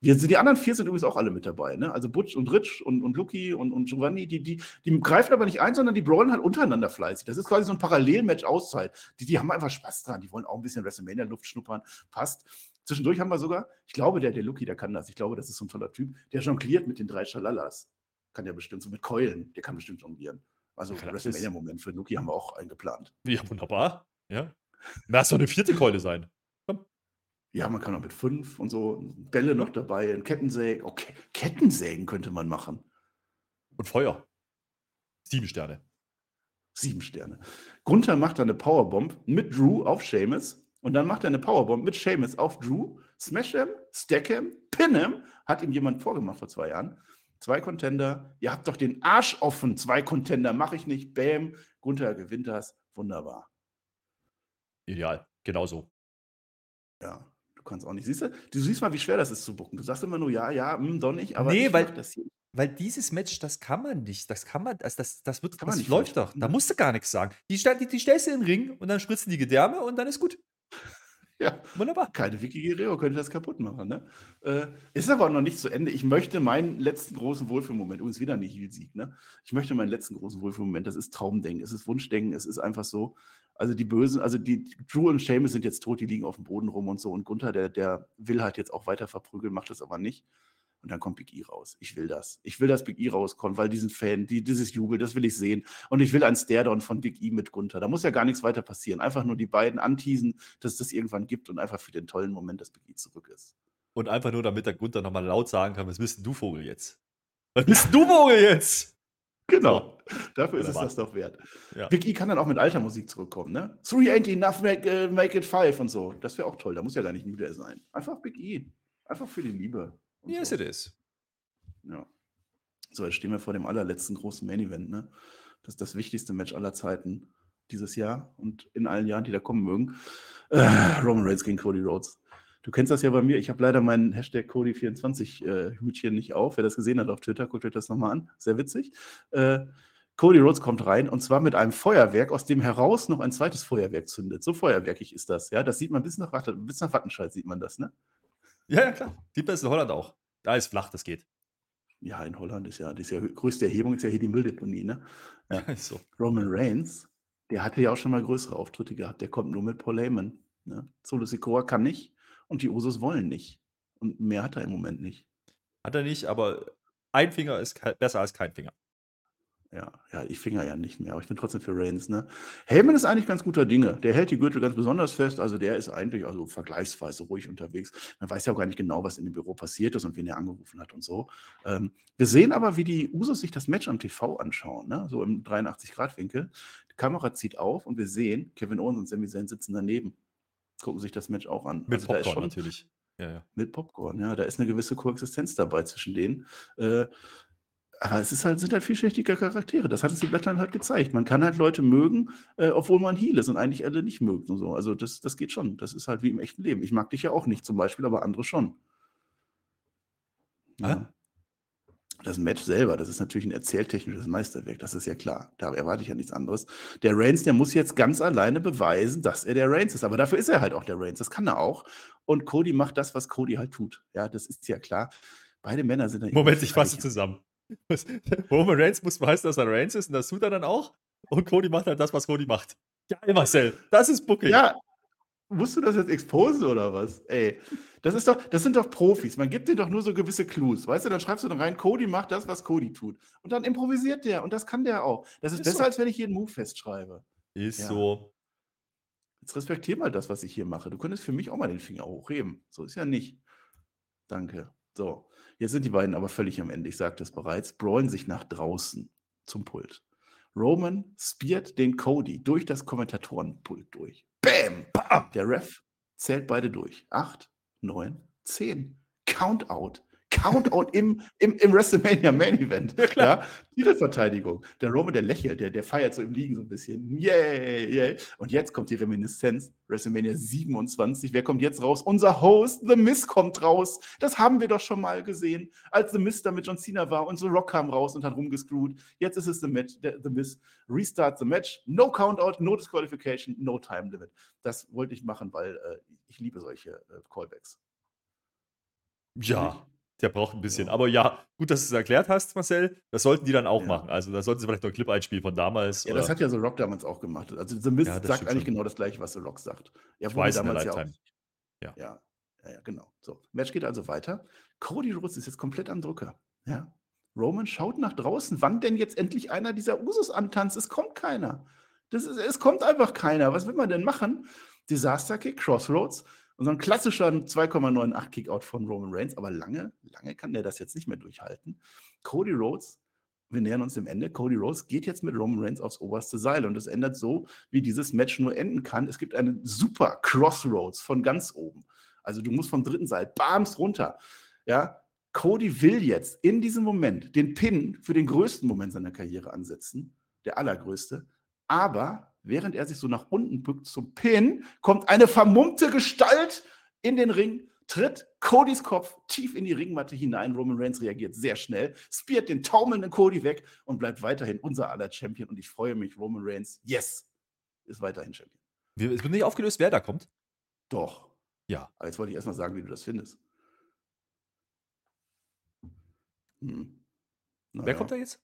[0.00, 1.76] Wir, die anderen vier sind übrigens auch alle mit dabei.
[1.76, 1.92] Ne?
[1.92, 5.46] Also Butch und Rich und, und Lucky und, und Giovanni, die, die, die greifen aber
[5.46, 7.24] nicht ein, sondern die brawlen halt untereinander fleißig.
[7.26, 8.92] Das ist quasi so ein Parallelmatch Auszeit.
[9.18, 10.20] Die, die haben einfach Spaß dran.
[10.20, 11.82] Die wollen auch ein bisschen WrestleMania-Luft schnuppern.
[12.10, 12.44] Passt.
[12.84, 15.08] Zwischendurch haben wir sogar, ich glaube, der, der Lucky, der kann das.
[15.08, 16.14] Ich glaube, das ist so ein toller Typ.
[16.32, 17.88] Der jongliert mit den drei Schalalas.
[18.32, 19.52] Kann ja bestimmt so mit Keulen.
[19.54, 20.42] Der kann bestimmt jonglieren.
[20.76, 23.14] Also WrestleMania-Moment für Lucky haben wir auch eingeplant.
[23.26, 24.06] Ja, wunderbar.
[24.28, 24.54] Ja.
[25.08, 26.26] Lass doch eine vierte Keule sein.
[27.56, 30.84] Ja, man kann auch mit fünf und so Bälle noch dabei, ein Kettensägen.
[30.84, 32.84] Okay, Kettensägen könnte man machen.
[33.78, 34.28] Und Feuer.
[35.22, 35.82] Sieben Sterne.
[36.74, 37.40] Sieben Sterne.
[37.84, 41.82] Gunther macht dann eine Powerbomb mit Drew auf Seamus und dann macht er eine Powerbomb
[41.82, 46.48] mit Seamus auf Drew, smash him, stack him, pin him, hat ihm jemand vorgemacht vor
[46.48, 47.00] zwei Jahren.
[47.40, 52.14] Zwei Contender, ihr habt doch den Arsch offen, zwei Contender, mache ich nicht, bam, Gunther
[52.14, 53.50] gewinnt das, wunderbar.
[54.84, 55.90] Ideal, genauso.
[57.00, 57.26] Ja,
[57.66, 58.06] kannst auch nicht.
[58.06, 59.76] Siehst du, du siehst mal, wie schwer das ist zu bucken.
[59.76, 61.92] Du sagst immer nur ja, ja, mh, doch nicht, aber nee, weil.
[62.52, 64.30] Weil dieses Match, das kann man nicht.
[64.30, 66.32] Das kann man, also das, das, wird, das, das läuft doch.
[66.34, 67.34] Da musst du gar nichts sagen.
[67.50, 70.06] Die, die, die stellst du in den Ring und dann spritzen die Gedärme und dann
[70.06, 70.38] ist gut.
[71.40, 72.10] Ja, wunderbar.
[72.12, 73.88] Keine Vicky Guerrero könnte das kaputt machen.
[73.88, 74.02] Ne?
[74.42, 75.90] Äh, ist aber noch nicht zu Ende.
[75.90, 79.12] Ich möchte meinen letzten großen Wohlfühlmoment, übrigens wieder nicht Heel-Sieg, ne?
[79.44, 82.84] Ich möchte meinen letzten großen Wohlfühlmoment, das ist Traumdenken, es ist Wunschdenken, es ist einfach
[82.84, 83.16] so.
[83.54, 86.44] Also die Bösen, also die Drew und Seamus sind jetzt tot, die liegen auf dem
[86.44, 87.10] Boden rum und so.
[87.10, 90.24] Und Gunther, der, der will halt jetzt auch weiter verprügeln, macht das aber nicht.
[90.86, 91.76] Und dann kommt Big E raus.
[91.80, 92.38] Ich will das.
[92.44, 95.36] Ich will, dass Big E rauskommt, weil diesen Fan, die, dieses Jubel, das will ich
[95.36, 95.66] sehen.
[95.90, 97.80] Und ich will ein Stairdown von Big E mit Gunther.
[97.80, 99.00] Da muss ja gar nichts weiter passieren.
[99.00, 102.30] Einfach nur die beiden anteasen, dass es das irgendwann gibt und einfach für den tollen
[102.30, 103.56] Moment, dass Big E zurück ist.
[103.94, 106.64] Und einfach nur, damit der Gunther nochmal laut sagen kann, was bist denn du, Vogel,
[106.64, 107.00] jetzt?
[107.54, 108.96] Was bist du, Vogel, jetzt?
[109.48, 109.98] Genau,
[110.36, 111.36] dafür ist es das doch wert.
[111.74, 111.88] Ja.
[111.88, 113.76] Big E kann dann auch mit alter Musik zurückkommen, ne?
[113.82, 116.12] Three ain't enough, make, uh, make it five und so.
[116.20, 117.80] Das wäre auch toll, da muss ja gar nicht müde sein.
[117.90, 118.64] Einfach Big E.
[119.06, 119.92] Einfach für die Liebe.
[120.26, 120.54] Yes, so.
[120.56, 120.92] it is.
[121.84, 122.06] Ja.
[122.92, 125.08] So, jetzt stehen wir vor dem allerletzten großen Main Event, ne?
[125.62, 127.34] Das ist das wichtigste Match aller Zeiten
[127.70, 129.96] dieses Jahr und in allen Jahren, die da kommen mögen.
[130.50, 130.60] Äh,
[131.02, 132.20] Roman Reigns gegen Cody Rhodes.
[132.62, 133.36] Du kennst das ja bei mir.
[133.36, 136.56] Ich habe leider meinen Hashtag Cody24-Hütchen äh, nicht auf.
[136.56, 138.30] Wer das gesehen hat auf Twitter, guckt euch das nochmal an.
[138.38, 138.92] Sehr witzig.
[139.30, 139.66] Äh,
[140.16, 143.62] Cody Rhodes kommt rein und zwar mit einem Feuerwerk, aus dem heraus noch ein zweites
[143.62, 144.42] Feuerwerk zündet.
[144.42, 145.50] So feuerwerkig ist das.
[145.50, 147.92] Ja, das sieht man bis nach, bis nach Wattenscheid, sieht man das, ne?
[148.68, 149.14] Ja, ja, klar.
[149.36, 150.14] Man es in Holland auch.
[150.42, 151.26] Da ist flach, das geht.
[152.00, 154.84] Ja, in Holland ist ja, das ist ja größte Erhebung ist ja hier die Mülldeponie,
[154.84, 155.02] ne?
[155.50, 155.62] Ja.
[155.76, 156.00] so.
[156.18, 157.08] Roman Reigns,
[157.50, 159.20] der hatte ja auch schon mal größere Auftritte gehabt.
[159.20, 160.38] Der kommt nur mit Paul Heyman.
[160.64, 160.88] Ne?
[161.02, 162.12] Solo Sikoa kann nicht
[162.48, 163.60] und die Usos wollen nicht.
[163.98, 165.26] Und mehr hat er im Moment nicht.
[165.82, 166.66] Hat er nicht, aber
[167.12, 168.72] ein Finger ist besser als kein Finger.
[169.72, 172.26] Ja, ja, ich Finger ja nicht mehr, aber ich bin trotzdem für Reigns, ne?
[172.66, 173.94] Heyman ist eigentlich ganz guter Dinge.
[173.94, 175.40] Der hält die Gürtel ganz besonders fest.
[175.40, 177.92] Also der ist eigentlich also vergleichsweise ruhig unterwegs.
[178.20, 180.26] Man weiß ja auch gar nicht genau, was in dem Büro passiert ist und wen
[180.26, 181.28] er angerufen hat und so.
[181.64, 185.06] Ähm, wir sehen aber, wie die Usos sich das Match am TV anschauen, ne?
[185.10, 186.50] so im 83-Grad-Winkel.
[186.90, 190.16] Die Kamera zieht auf und wir sehen, Kevin Owens und Sami Zayn sitzen daneben.
[190.80, 191.84] Gucken sich das Match auch an.
[191.88, 192.88] Mit also Popcorn natürlich.
[193.18, 193.44] Ja, ja.
[193.54, 194.36] Mit Popcorn, ja.
[194.36, 196.46] Da ist eine gewisse Koexistenz dabei zwischen denen.
[196.76, 197.06] Äh,
[198.00, 199.88] aber es ist halt, sind halt vielschichtige Charaktere.
[199.88, 201.14] Das hat uns die Bloodline halt gezeigt.
[201.14, 204.50] Man kann halt Leute mögen, äh, obwohl man Heal ist und eigentlich alle nicht mögt
[204.50, 204.74] und so.
[204.74, 205.76] Also das, das geht schon.
[205.76, 206.82] Das ist halt wie im echten Leben.
[206.82, 208.76] Ich mag dich ja auch nicht zum Beispiel, aber andere schon.
[210.78, 211.08] Ja.
[212.24, 215.52] Das Match selber, das ist natürlich ein erzähltechnisches Meisterwerk, das ist ja klar.
[215.58, 216.66] Da erwarte ich ja nichts anderes.
[217.02, 220.02] Der Reigns, der muss jetzt ganz alleine beweisen, dass er der Reigns ist.
[220.02, 221.18] Aber dafür ist er halt auch der Reigns.
[221.18, 221.84] Das kann er auch.
[222.24, 224.02] Und Cody macht das, was Cody halt tut.
[224.14, 225.10] Ja, das ist ja klar.
[225.62, 227.38] Beide Männer sind dann Moment, ich fasse zusammen.
[227.88, 228.06] Was-
[228.50, 230.94] Roman Reigns muss beweisen, dass er Reigns ist und das tut er dann auch.
[231.28, 232.76] Und Cody macht halt das, was Cody macht.
[233.08, 233.76] Geil, Marcel.
[233.90, 234.50] Das ist Booking.
[234.50, 234.74] Ja,
[235.48, 237.20] musst du das jetzt exposen oder was?
[237.26, 237.60] Ey,
[238.02, 239.36] das ist doch, das sind doch Profis.
[239.36, 240.86] Man gibt denen doch nur so gewisse Clues.
[240.86, 243.18] Weißt du, dann schreibst du dann rein, Cody macht das, was Cody tut.
[243.42, 245.26] Und dann improvisiert der und das kann der auch.
[245.40, 245.84] Das ist, Ist besser, so.
[245.84, 247.24] als wenn ich jeden Move festschreibe.
[247.54, 247.86] Ist Ja.
[247.88, 248.32] so.
[249.40, 250.90] Jetzt respektier mal das, was ich hier mache.
[250.90, 252.64] Du könntest für mich auch mal den Finger hochheben.
[252.68, 253.38] So ist ja nicht.
[254.28, 254.72] Danke.
[254.96, 255.28] So,
[255.58, 256.88] jetzt sind die beiden aber völlig am Ende.
[256.88, 257.72] Ich sagte es bereits.
[257.72, 259.10] Brawlen sich nach draußen
[259.46, 260.02] zum Pult.
[260.56, 264.26] Roman spiert den Cody durch das Kommentatorenpult durch.
[264.40, 264.86] Bam!
[264.92, 265.30] Bam!
[265.34, 265.82] Der Ref
[266.16, 267.06] zählt beide durch.
[267.10, 267.50] Acht,
[267.82, 268.98] neun, zehn.
[269.26, 270.00] Countout.
[270.36, 272.94] Countout im, im, im WrestleMania Main Event.
[272.98, 273.38] Ja, klar.
[273.40, 274.64] Ja, Titelverteidigung.
[274.80, 277.08] Der Roman, der lächelt, der, der feiert so im Liegen so ein bisschen.
[277.08, 278.16] Yay, yay.
[278.38, 279.72] Und jetzt kommt die Reminiszenz.
[279.88, 281.32] WrestleMania 27.
[281.32, 282.02] Wer kommt jetzt raus?
[282.02, 284.00] Unser Host, The Miz, kommt raus.
[284.20, 287.26] Das haben wir doch schon mal gesehen, als The Miz da mit John Cena war
[287.26, 288.96] und The Rock kam raus und hat rumgescrewt.
[289.18, 290.60] Jetzt ist es The, Match, der, The Miz.
[290.88, 291.80] Restart the Match.
[291.86, 294.30] No Countout, no Disqualification, no Time Limit.
[294.62, 297.78] Das wollte ich machen, weil äh, ich liebe solche äh, Callbacks.
[299.34, 299.86] Ja,
[300.22, 300.86] der braucht ein bisschen.
[300.88, 300.92] Ja.
[300.94, 302.96] Aber ja, gut, dass du es erklärt hast, Marcel.
[303.10, 303.88] Das sollten die dann auch Ja.
[303.88, 304.10] machen.
[304.10, 306.04] Also da sollten sie vielleicht noch einen Clip einspielen von damals.
[306.04, 307.52] Ja, oder- das hat ja The Rock damals auch gemacht.
[307.56, 308.64] Also The Miz Ja, sagt eigentlich schon.
[308.64, 309.92] genau das gleiche, was The Rock sagt.
[310.18, 311.04] Er Ich weiß, damals ja auch.
[311.82, 312.20] Ja, ja,
[312.64, 313.06] ja, genau.
[313.20, 314.44] So, Match geht also weiter.
[314.80, 316.34] Cody Rhodes ist jetzt komplett am Drücker.
[316.64, 316.90] Ja.
[317.36, 318.62] Roman schaut nach draußen.
[318.62, 320.76] Wann denn jetzt endlich einer dieser Usos antanzt?
[320.78, 321.66] Es kommt keiner.
[322.10, 323.52] Das ist, es kommt einfach keiner.
[323.52, 324.48] Was will man denn machen?
[324.88, 326.24] Disaster Kick, Crossroads
[326.56, 329.36] und so ein klassischer 2,98 Kickout von Roman Reigns.
[329.36, 331.80] Aber lange, lange kann der das jetzt nicht mehr durchhalten.
[332.22, 332.98] Cody Rhodes,
[333.50, 334.30] wir nähern uns dem Ende.
[334.30, 337.82] Cody Rhodes geht jetzt mit Roman Reigns aufs oberste Seil und es ändert so, wie
[337.82, 339.06] dieses Match nur enden kann.
[339.06, 341.84] Es gibt einen super Crossroads von ganz oben.
[342.22, 344.18] Also du musst vom dritten Seil bams runter.
[344.64, 345.00] Ja,
[345.32, 350.16] Cody will jetzt in diesem Moment den Pin für den größten Moment seiner Karriere ansetzen,
[350.46, 351.26] der allergrößte.
[351.68, 356.64] Aber während er sich so nach unten bückt zum Pin, kommt eine vermummte Gestalt
[357.02, 360.56] in den Ring, tritt Codys Kopf tief in die Ringmatte hinein.
[360.56, 365.10] Roman Reigns reagiert sehr schnell, spiert den taumelnden Cody weg und bleibt weiterhin unser aller
[365.10, 365.48] Champion.
[365.48, 367.28] Und ich freue mich, Roman Reigns, yes,
[367.84, 368.60] ist weiterhin Champion.
[368.96, 370.28] Wir- Es wird nicht aufgelöst, wer da kommt.
[370.88, 371.28] Doch.
[371.68, 371.90] Ja.
[371.98, 373.38] Aber jetzt wollte ich erstmal sagen, wie du das findest.
[376.62, 377.04] Hm.
[377.72, 377.94] Wer Naja.
[377.94, 378.40] kommt da jetzt?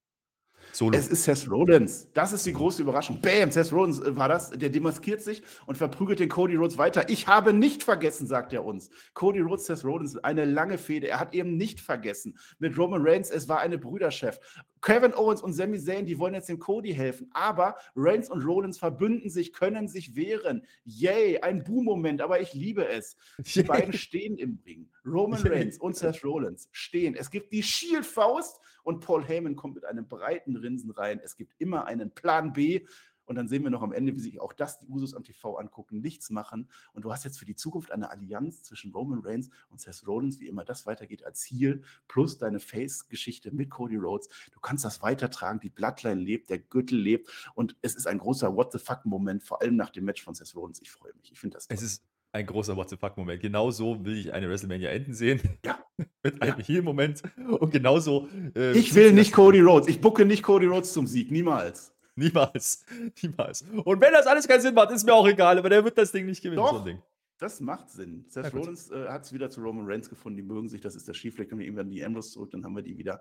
[0.73, 0.97] Solo.
[0.97, 2.09] Es ist Seth Rollins.
[2.15, 3.21] Das ist die große Überraschung.
[3.21, 4.51] Bam, Seth Rollins äh, war das.
[4.51, 7.11] Der demaskiert sich und verprügelt den Cody Rhodes weiter.
[7.11, 8.89] Ich habe nicht vergessen, sagt er uns.
[9.13, 11.09] Cody Rhodes, Seth Rollins, eine lange Fehde.
[11.09, 12.39] Er hat eben nicht vergessen.
[12.59, 14.41] Mit Roman Reigns, es war eine Brüderschaft.
[14.83, 17.31] Kevin Owens und Sami Zayn, die wollen jetzt dem Cody helfen.
[17.33, 20.67] Aber Reigns und Rollins verbünden sich, können sich wehren.
[20.85, 23.17] Yay, ein Boom-Moment, aber ich liebe es.
[23.39, 24.91] Die beiden stehen im Ring.
[25.07, 25.53] Roman Yay.
[25.53, 27.15] Reigns und Seth Rollins stehen.
[27.15, 31.21] Es gibt die Shield-Faust und Paul Heyman kommt mit einem breiten Rinsen rein.
[31.23, 32.85] Es gibt immer einen Plan B.
[33.33, 35.57] Und dann sehen wir noch am Ende, wie sich auch das die Usos am TV
[35.57, 36.69] angucken, nichts machen.
[36.93, 40.39] Und du hast jetzt für die Zukunft eine Allianz zwischen Roman Reigns und Seth Rollins,
[40.39, 44.29] wie immer das weitergeht als Ziel, plus deine Face-Geschichte mit Cody Rhodes.
[44.53, 48.55] Du kannst das weitertragen, die Bloodline lebt, der Gürtel lebt und es ist ein großer
[48.55, 50.83] What the fuck-Moment, vor allem nach dem Match von Seth Rollins.
[50.83, 51.75] Ich freue mich, ich finde das toll.
[51.75, 53.41] Es ist ein großer What the fuck-Moment.
[53.41, 55.41] Genau so will ich eine WrestleMania enden sehen.
[55.65, 55.79] Ja.
[56.23, 56.65] Mit einem Ja.
[56.67, 57.23] Heal-Moment.
[57.59, 58.29] Und genauso.
[58.55, 59.89] äh, Ich will nicht Cody Rhodes.
[59.89, 61.31] Ich bucke nicht Cody Rhodes zum Sieg.
[61.31, 61.95] Niemals.
[62.23, 62.85] Niemals.
[63.23, 63.63] Niemals.
[63.85, 66.13] Und wenn das alles keinen Sinn macht, ist mir auch egal, aber der wird das
[66.13, 66.57] Ding nicht gewinnen.
[66.63, 66.73] Doch.
[66.73, 67.03] So ein Ding.
[67.39, 68.25] Das macht Sinn.
[68.29, 68.61] Seth gut.
[68.61, 70.37] Rollins äh, hat es wieder zu Roman Reigns gefunden.
[70.37, 70.81] Die mögen sich.
[70.81, 71.49] Das ist der Schiefleck.
[71.51, 72.53] Dann irgendwann die Ambrose zurück.
[72.53, 73.21] Dann haben wir die wieder.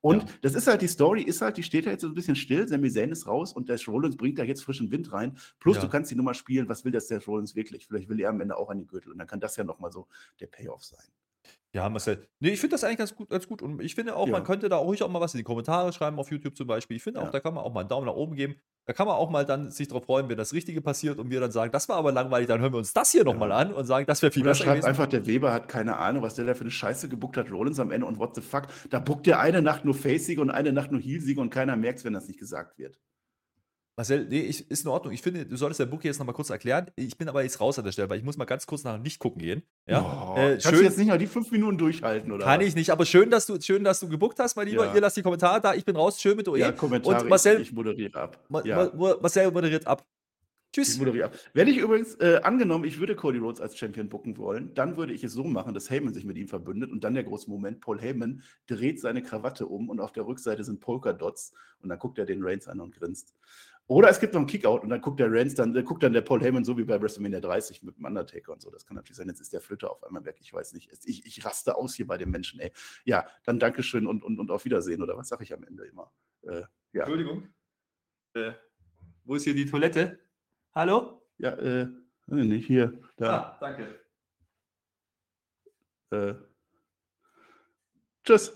[0.00, 0.28] Und Ja.
[0.42, 1.22] das ist halt die Story.
[1.22, 2.66] Ist halt, die steht da jetzt so ein bisschen still.
[2.66, 5.38] Sami Zayn ist raus und der Rollins bringt da jetzt frischen Wind rein.
[5.60, 5.82] Plus Ja.
[5.82, 6.68] du kannst die Nummer spielen.
[6.68, 7.86] Was will der Rollins wirklich?
[7.86, 9.12] Vielleicht will er am Ende auch an die Gürtel.
[9.12, 10.08] Und dann kann das ja nochmal so
[10.40, 11.06] der Payoff sein.
[11.74, 12.26] Ja, Marcel.
[12.40, 14.42] Ne, ich finde das eigentlich ganz gut ganz gut und ich finde auch, man Ja.
[14.42, 16.96] könnte da ruhig auch mal was in die Kommentare schreiben auf YouTube zum Beispiel.
[16.96, 17.30] Ich finde auch, Ja.
[17.30, 18.56] da kann man auch mal 'n Daumen nach oben geben.
[18.86, 21.38] Da kann man auch mal dann sich drauf freuen, wenn das Richtige passiert und wir
[21.38, 23.52] dann sagen: „Das war aber langweilig, dann hören wir uns das hier noch mal Ja.
[23.52, 25.96] an“ und sagen: „Das wäre viel Oder besser schreibt gewesen.“ einfach, der Weber hat keine
[25.98, 28.40] Ahnung, was der da für 'ne Scheiße gebuckt hat, Rollins am Ende und what the
[28.42, 28.68] fuck?
[28.90, 32.04] Da bookt der eine Nacht nur Face-Siege und eine Nacht nur Heel-Siege und keiner merkt's,
[32.04, 32.96] wenn das nicht gesagt wird.
[34.00, 35.12] Marcel, ne, ich ist in Ordnung.
[35.12, 36.90] Ich finde, du solltest dein Booking jetzt noch mal kurz erklären.
[36.96, 38.96] Ich bin aber jetzt raus an der Stelle, weil ich muss mal ganz kurz nachher
[38.96, 40.00] nicht gucken gehen, ja?
[40.00, 42.66] Oh, Äh, kannst du schön jetzt nicht mal die 5 Minuten durchhalten oder kann was?
[42.68, 44.86] ich nicht, aber schön, dass du schön, dass du gebuckt hast, mein Lieber.
[44.86, 44.94] Ja.
[44.94, 45.74] Ihr lasst die Kommentare da.
[45.74, 46.18] Ich bin raus.
[46.18, 46.56] Schön mit OE.
[46.56, 48.42] Ja, Kommentare, und Marcel ich ich moderiere ab.
[48.64, 48.90] Ja.
[48.94, 50.02] Marcel moderiert ab.
[50.72, 50.98] Ich Tschüss.
[50.98, 51.34] moderiere ab.
[51.52, 55.12] Wenn ich übrigens äh, angenommen, ich würde Cody Rhodes als Champion booken wollen, dann würde
[55.12, 57.80] ich es so machen, dass Heyman sich mit ihm verbündet und dann der große Moment,
[57.80, 62.18] Paul Heyman dreht seine Krawatte um und auf der Rückseite sind Polka-Dots und dann guckt
[62.18, 63.34] er den Reigns an und grinst.
[63.90, 66.12] Oder es gibt noch einen Kickout und dann guckt der Reigns dann, äh, guckt dann
[66.12, 68.70] der Paul Heyman so wie bei WrestleMania 30 mit dem Undertaker und so.
[68.70, 70.36] Das kann natürlich sein, jetzt ist der Flöter auf einmal weg.
[70.38, 70.92] Ich weiß nicht.
[71.06, 72.70] Ich, ich raste aus hier bei den Menschen, ey.
[73.02, 76.12] Ja, dann Dankeschön und, und, und auf Wiedersehen oder was sage ich am Ende immer?
[76.42, 76.62] Äh,
[76.92, 77.02] ja.
[77.02, 77.48] Entschuldigung.
[78.34, 78.52] Äh,
[79.24, 80.20] wo ist hier die Toilette?
[80.72, 81.26] Hallo?
[81.38, 81.88] Ja, äh,
[82.26, 83.38] nicht, hier, da.
[83.40, 84.00] Ah, danke.
[86.12, 86.34] Äh,
[88.22, 88.54] tschüss.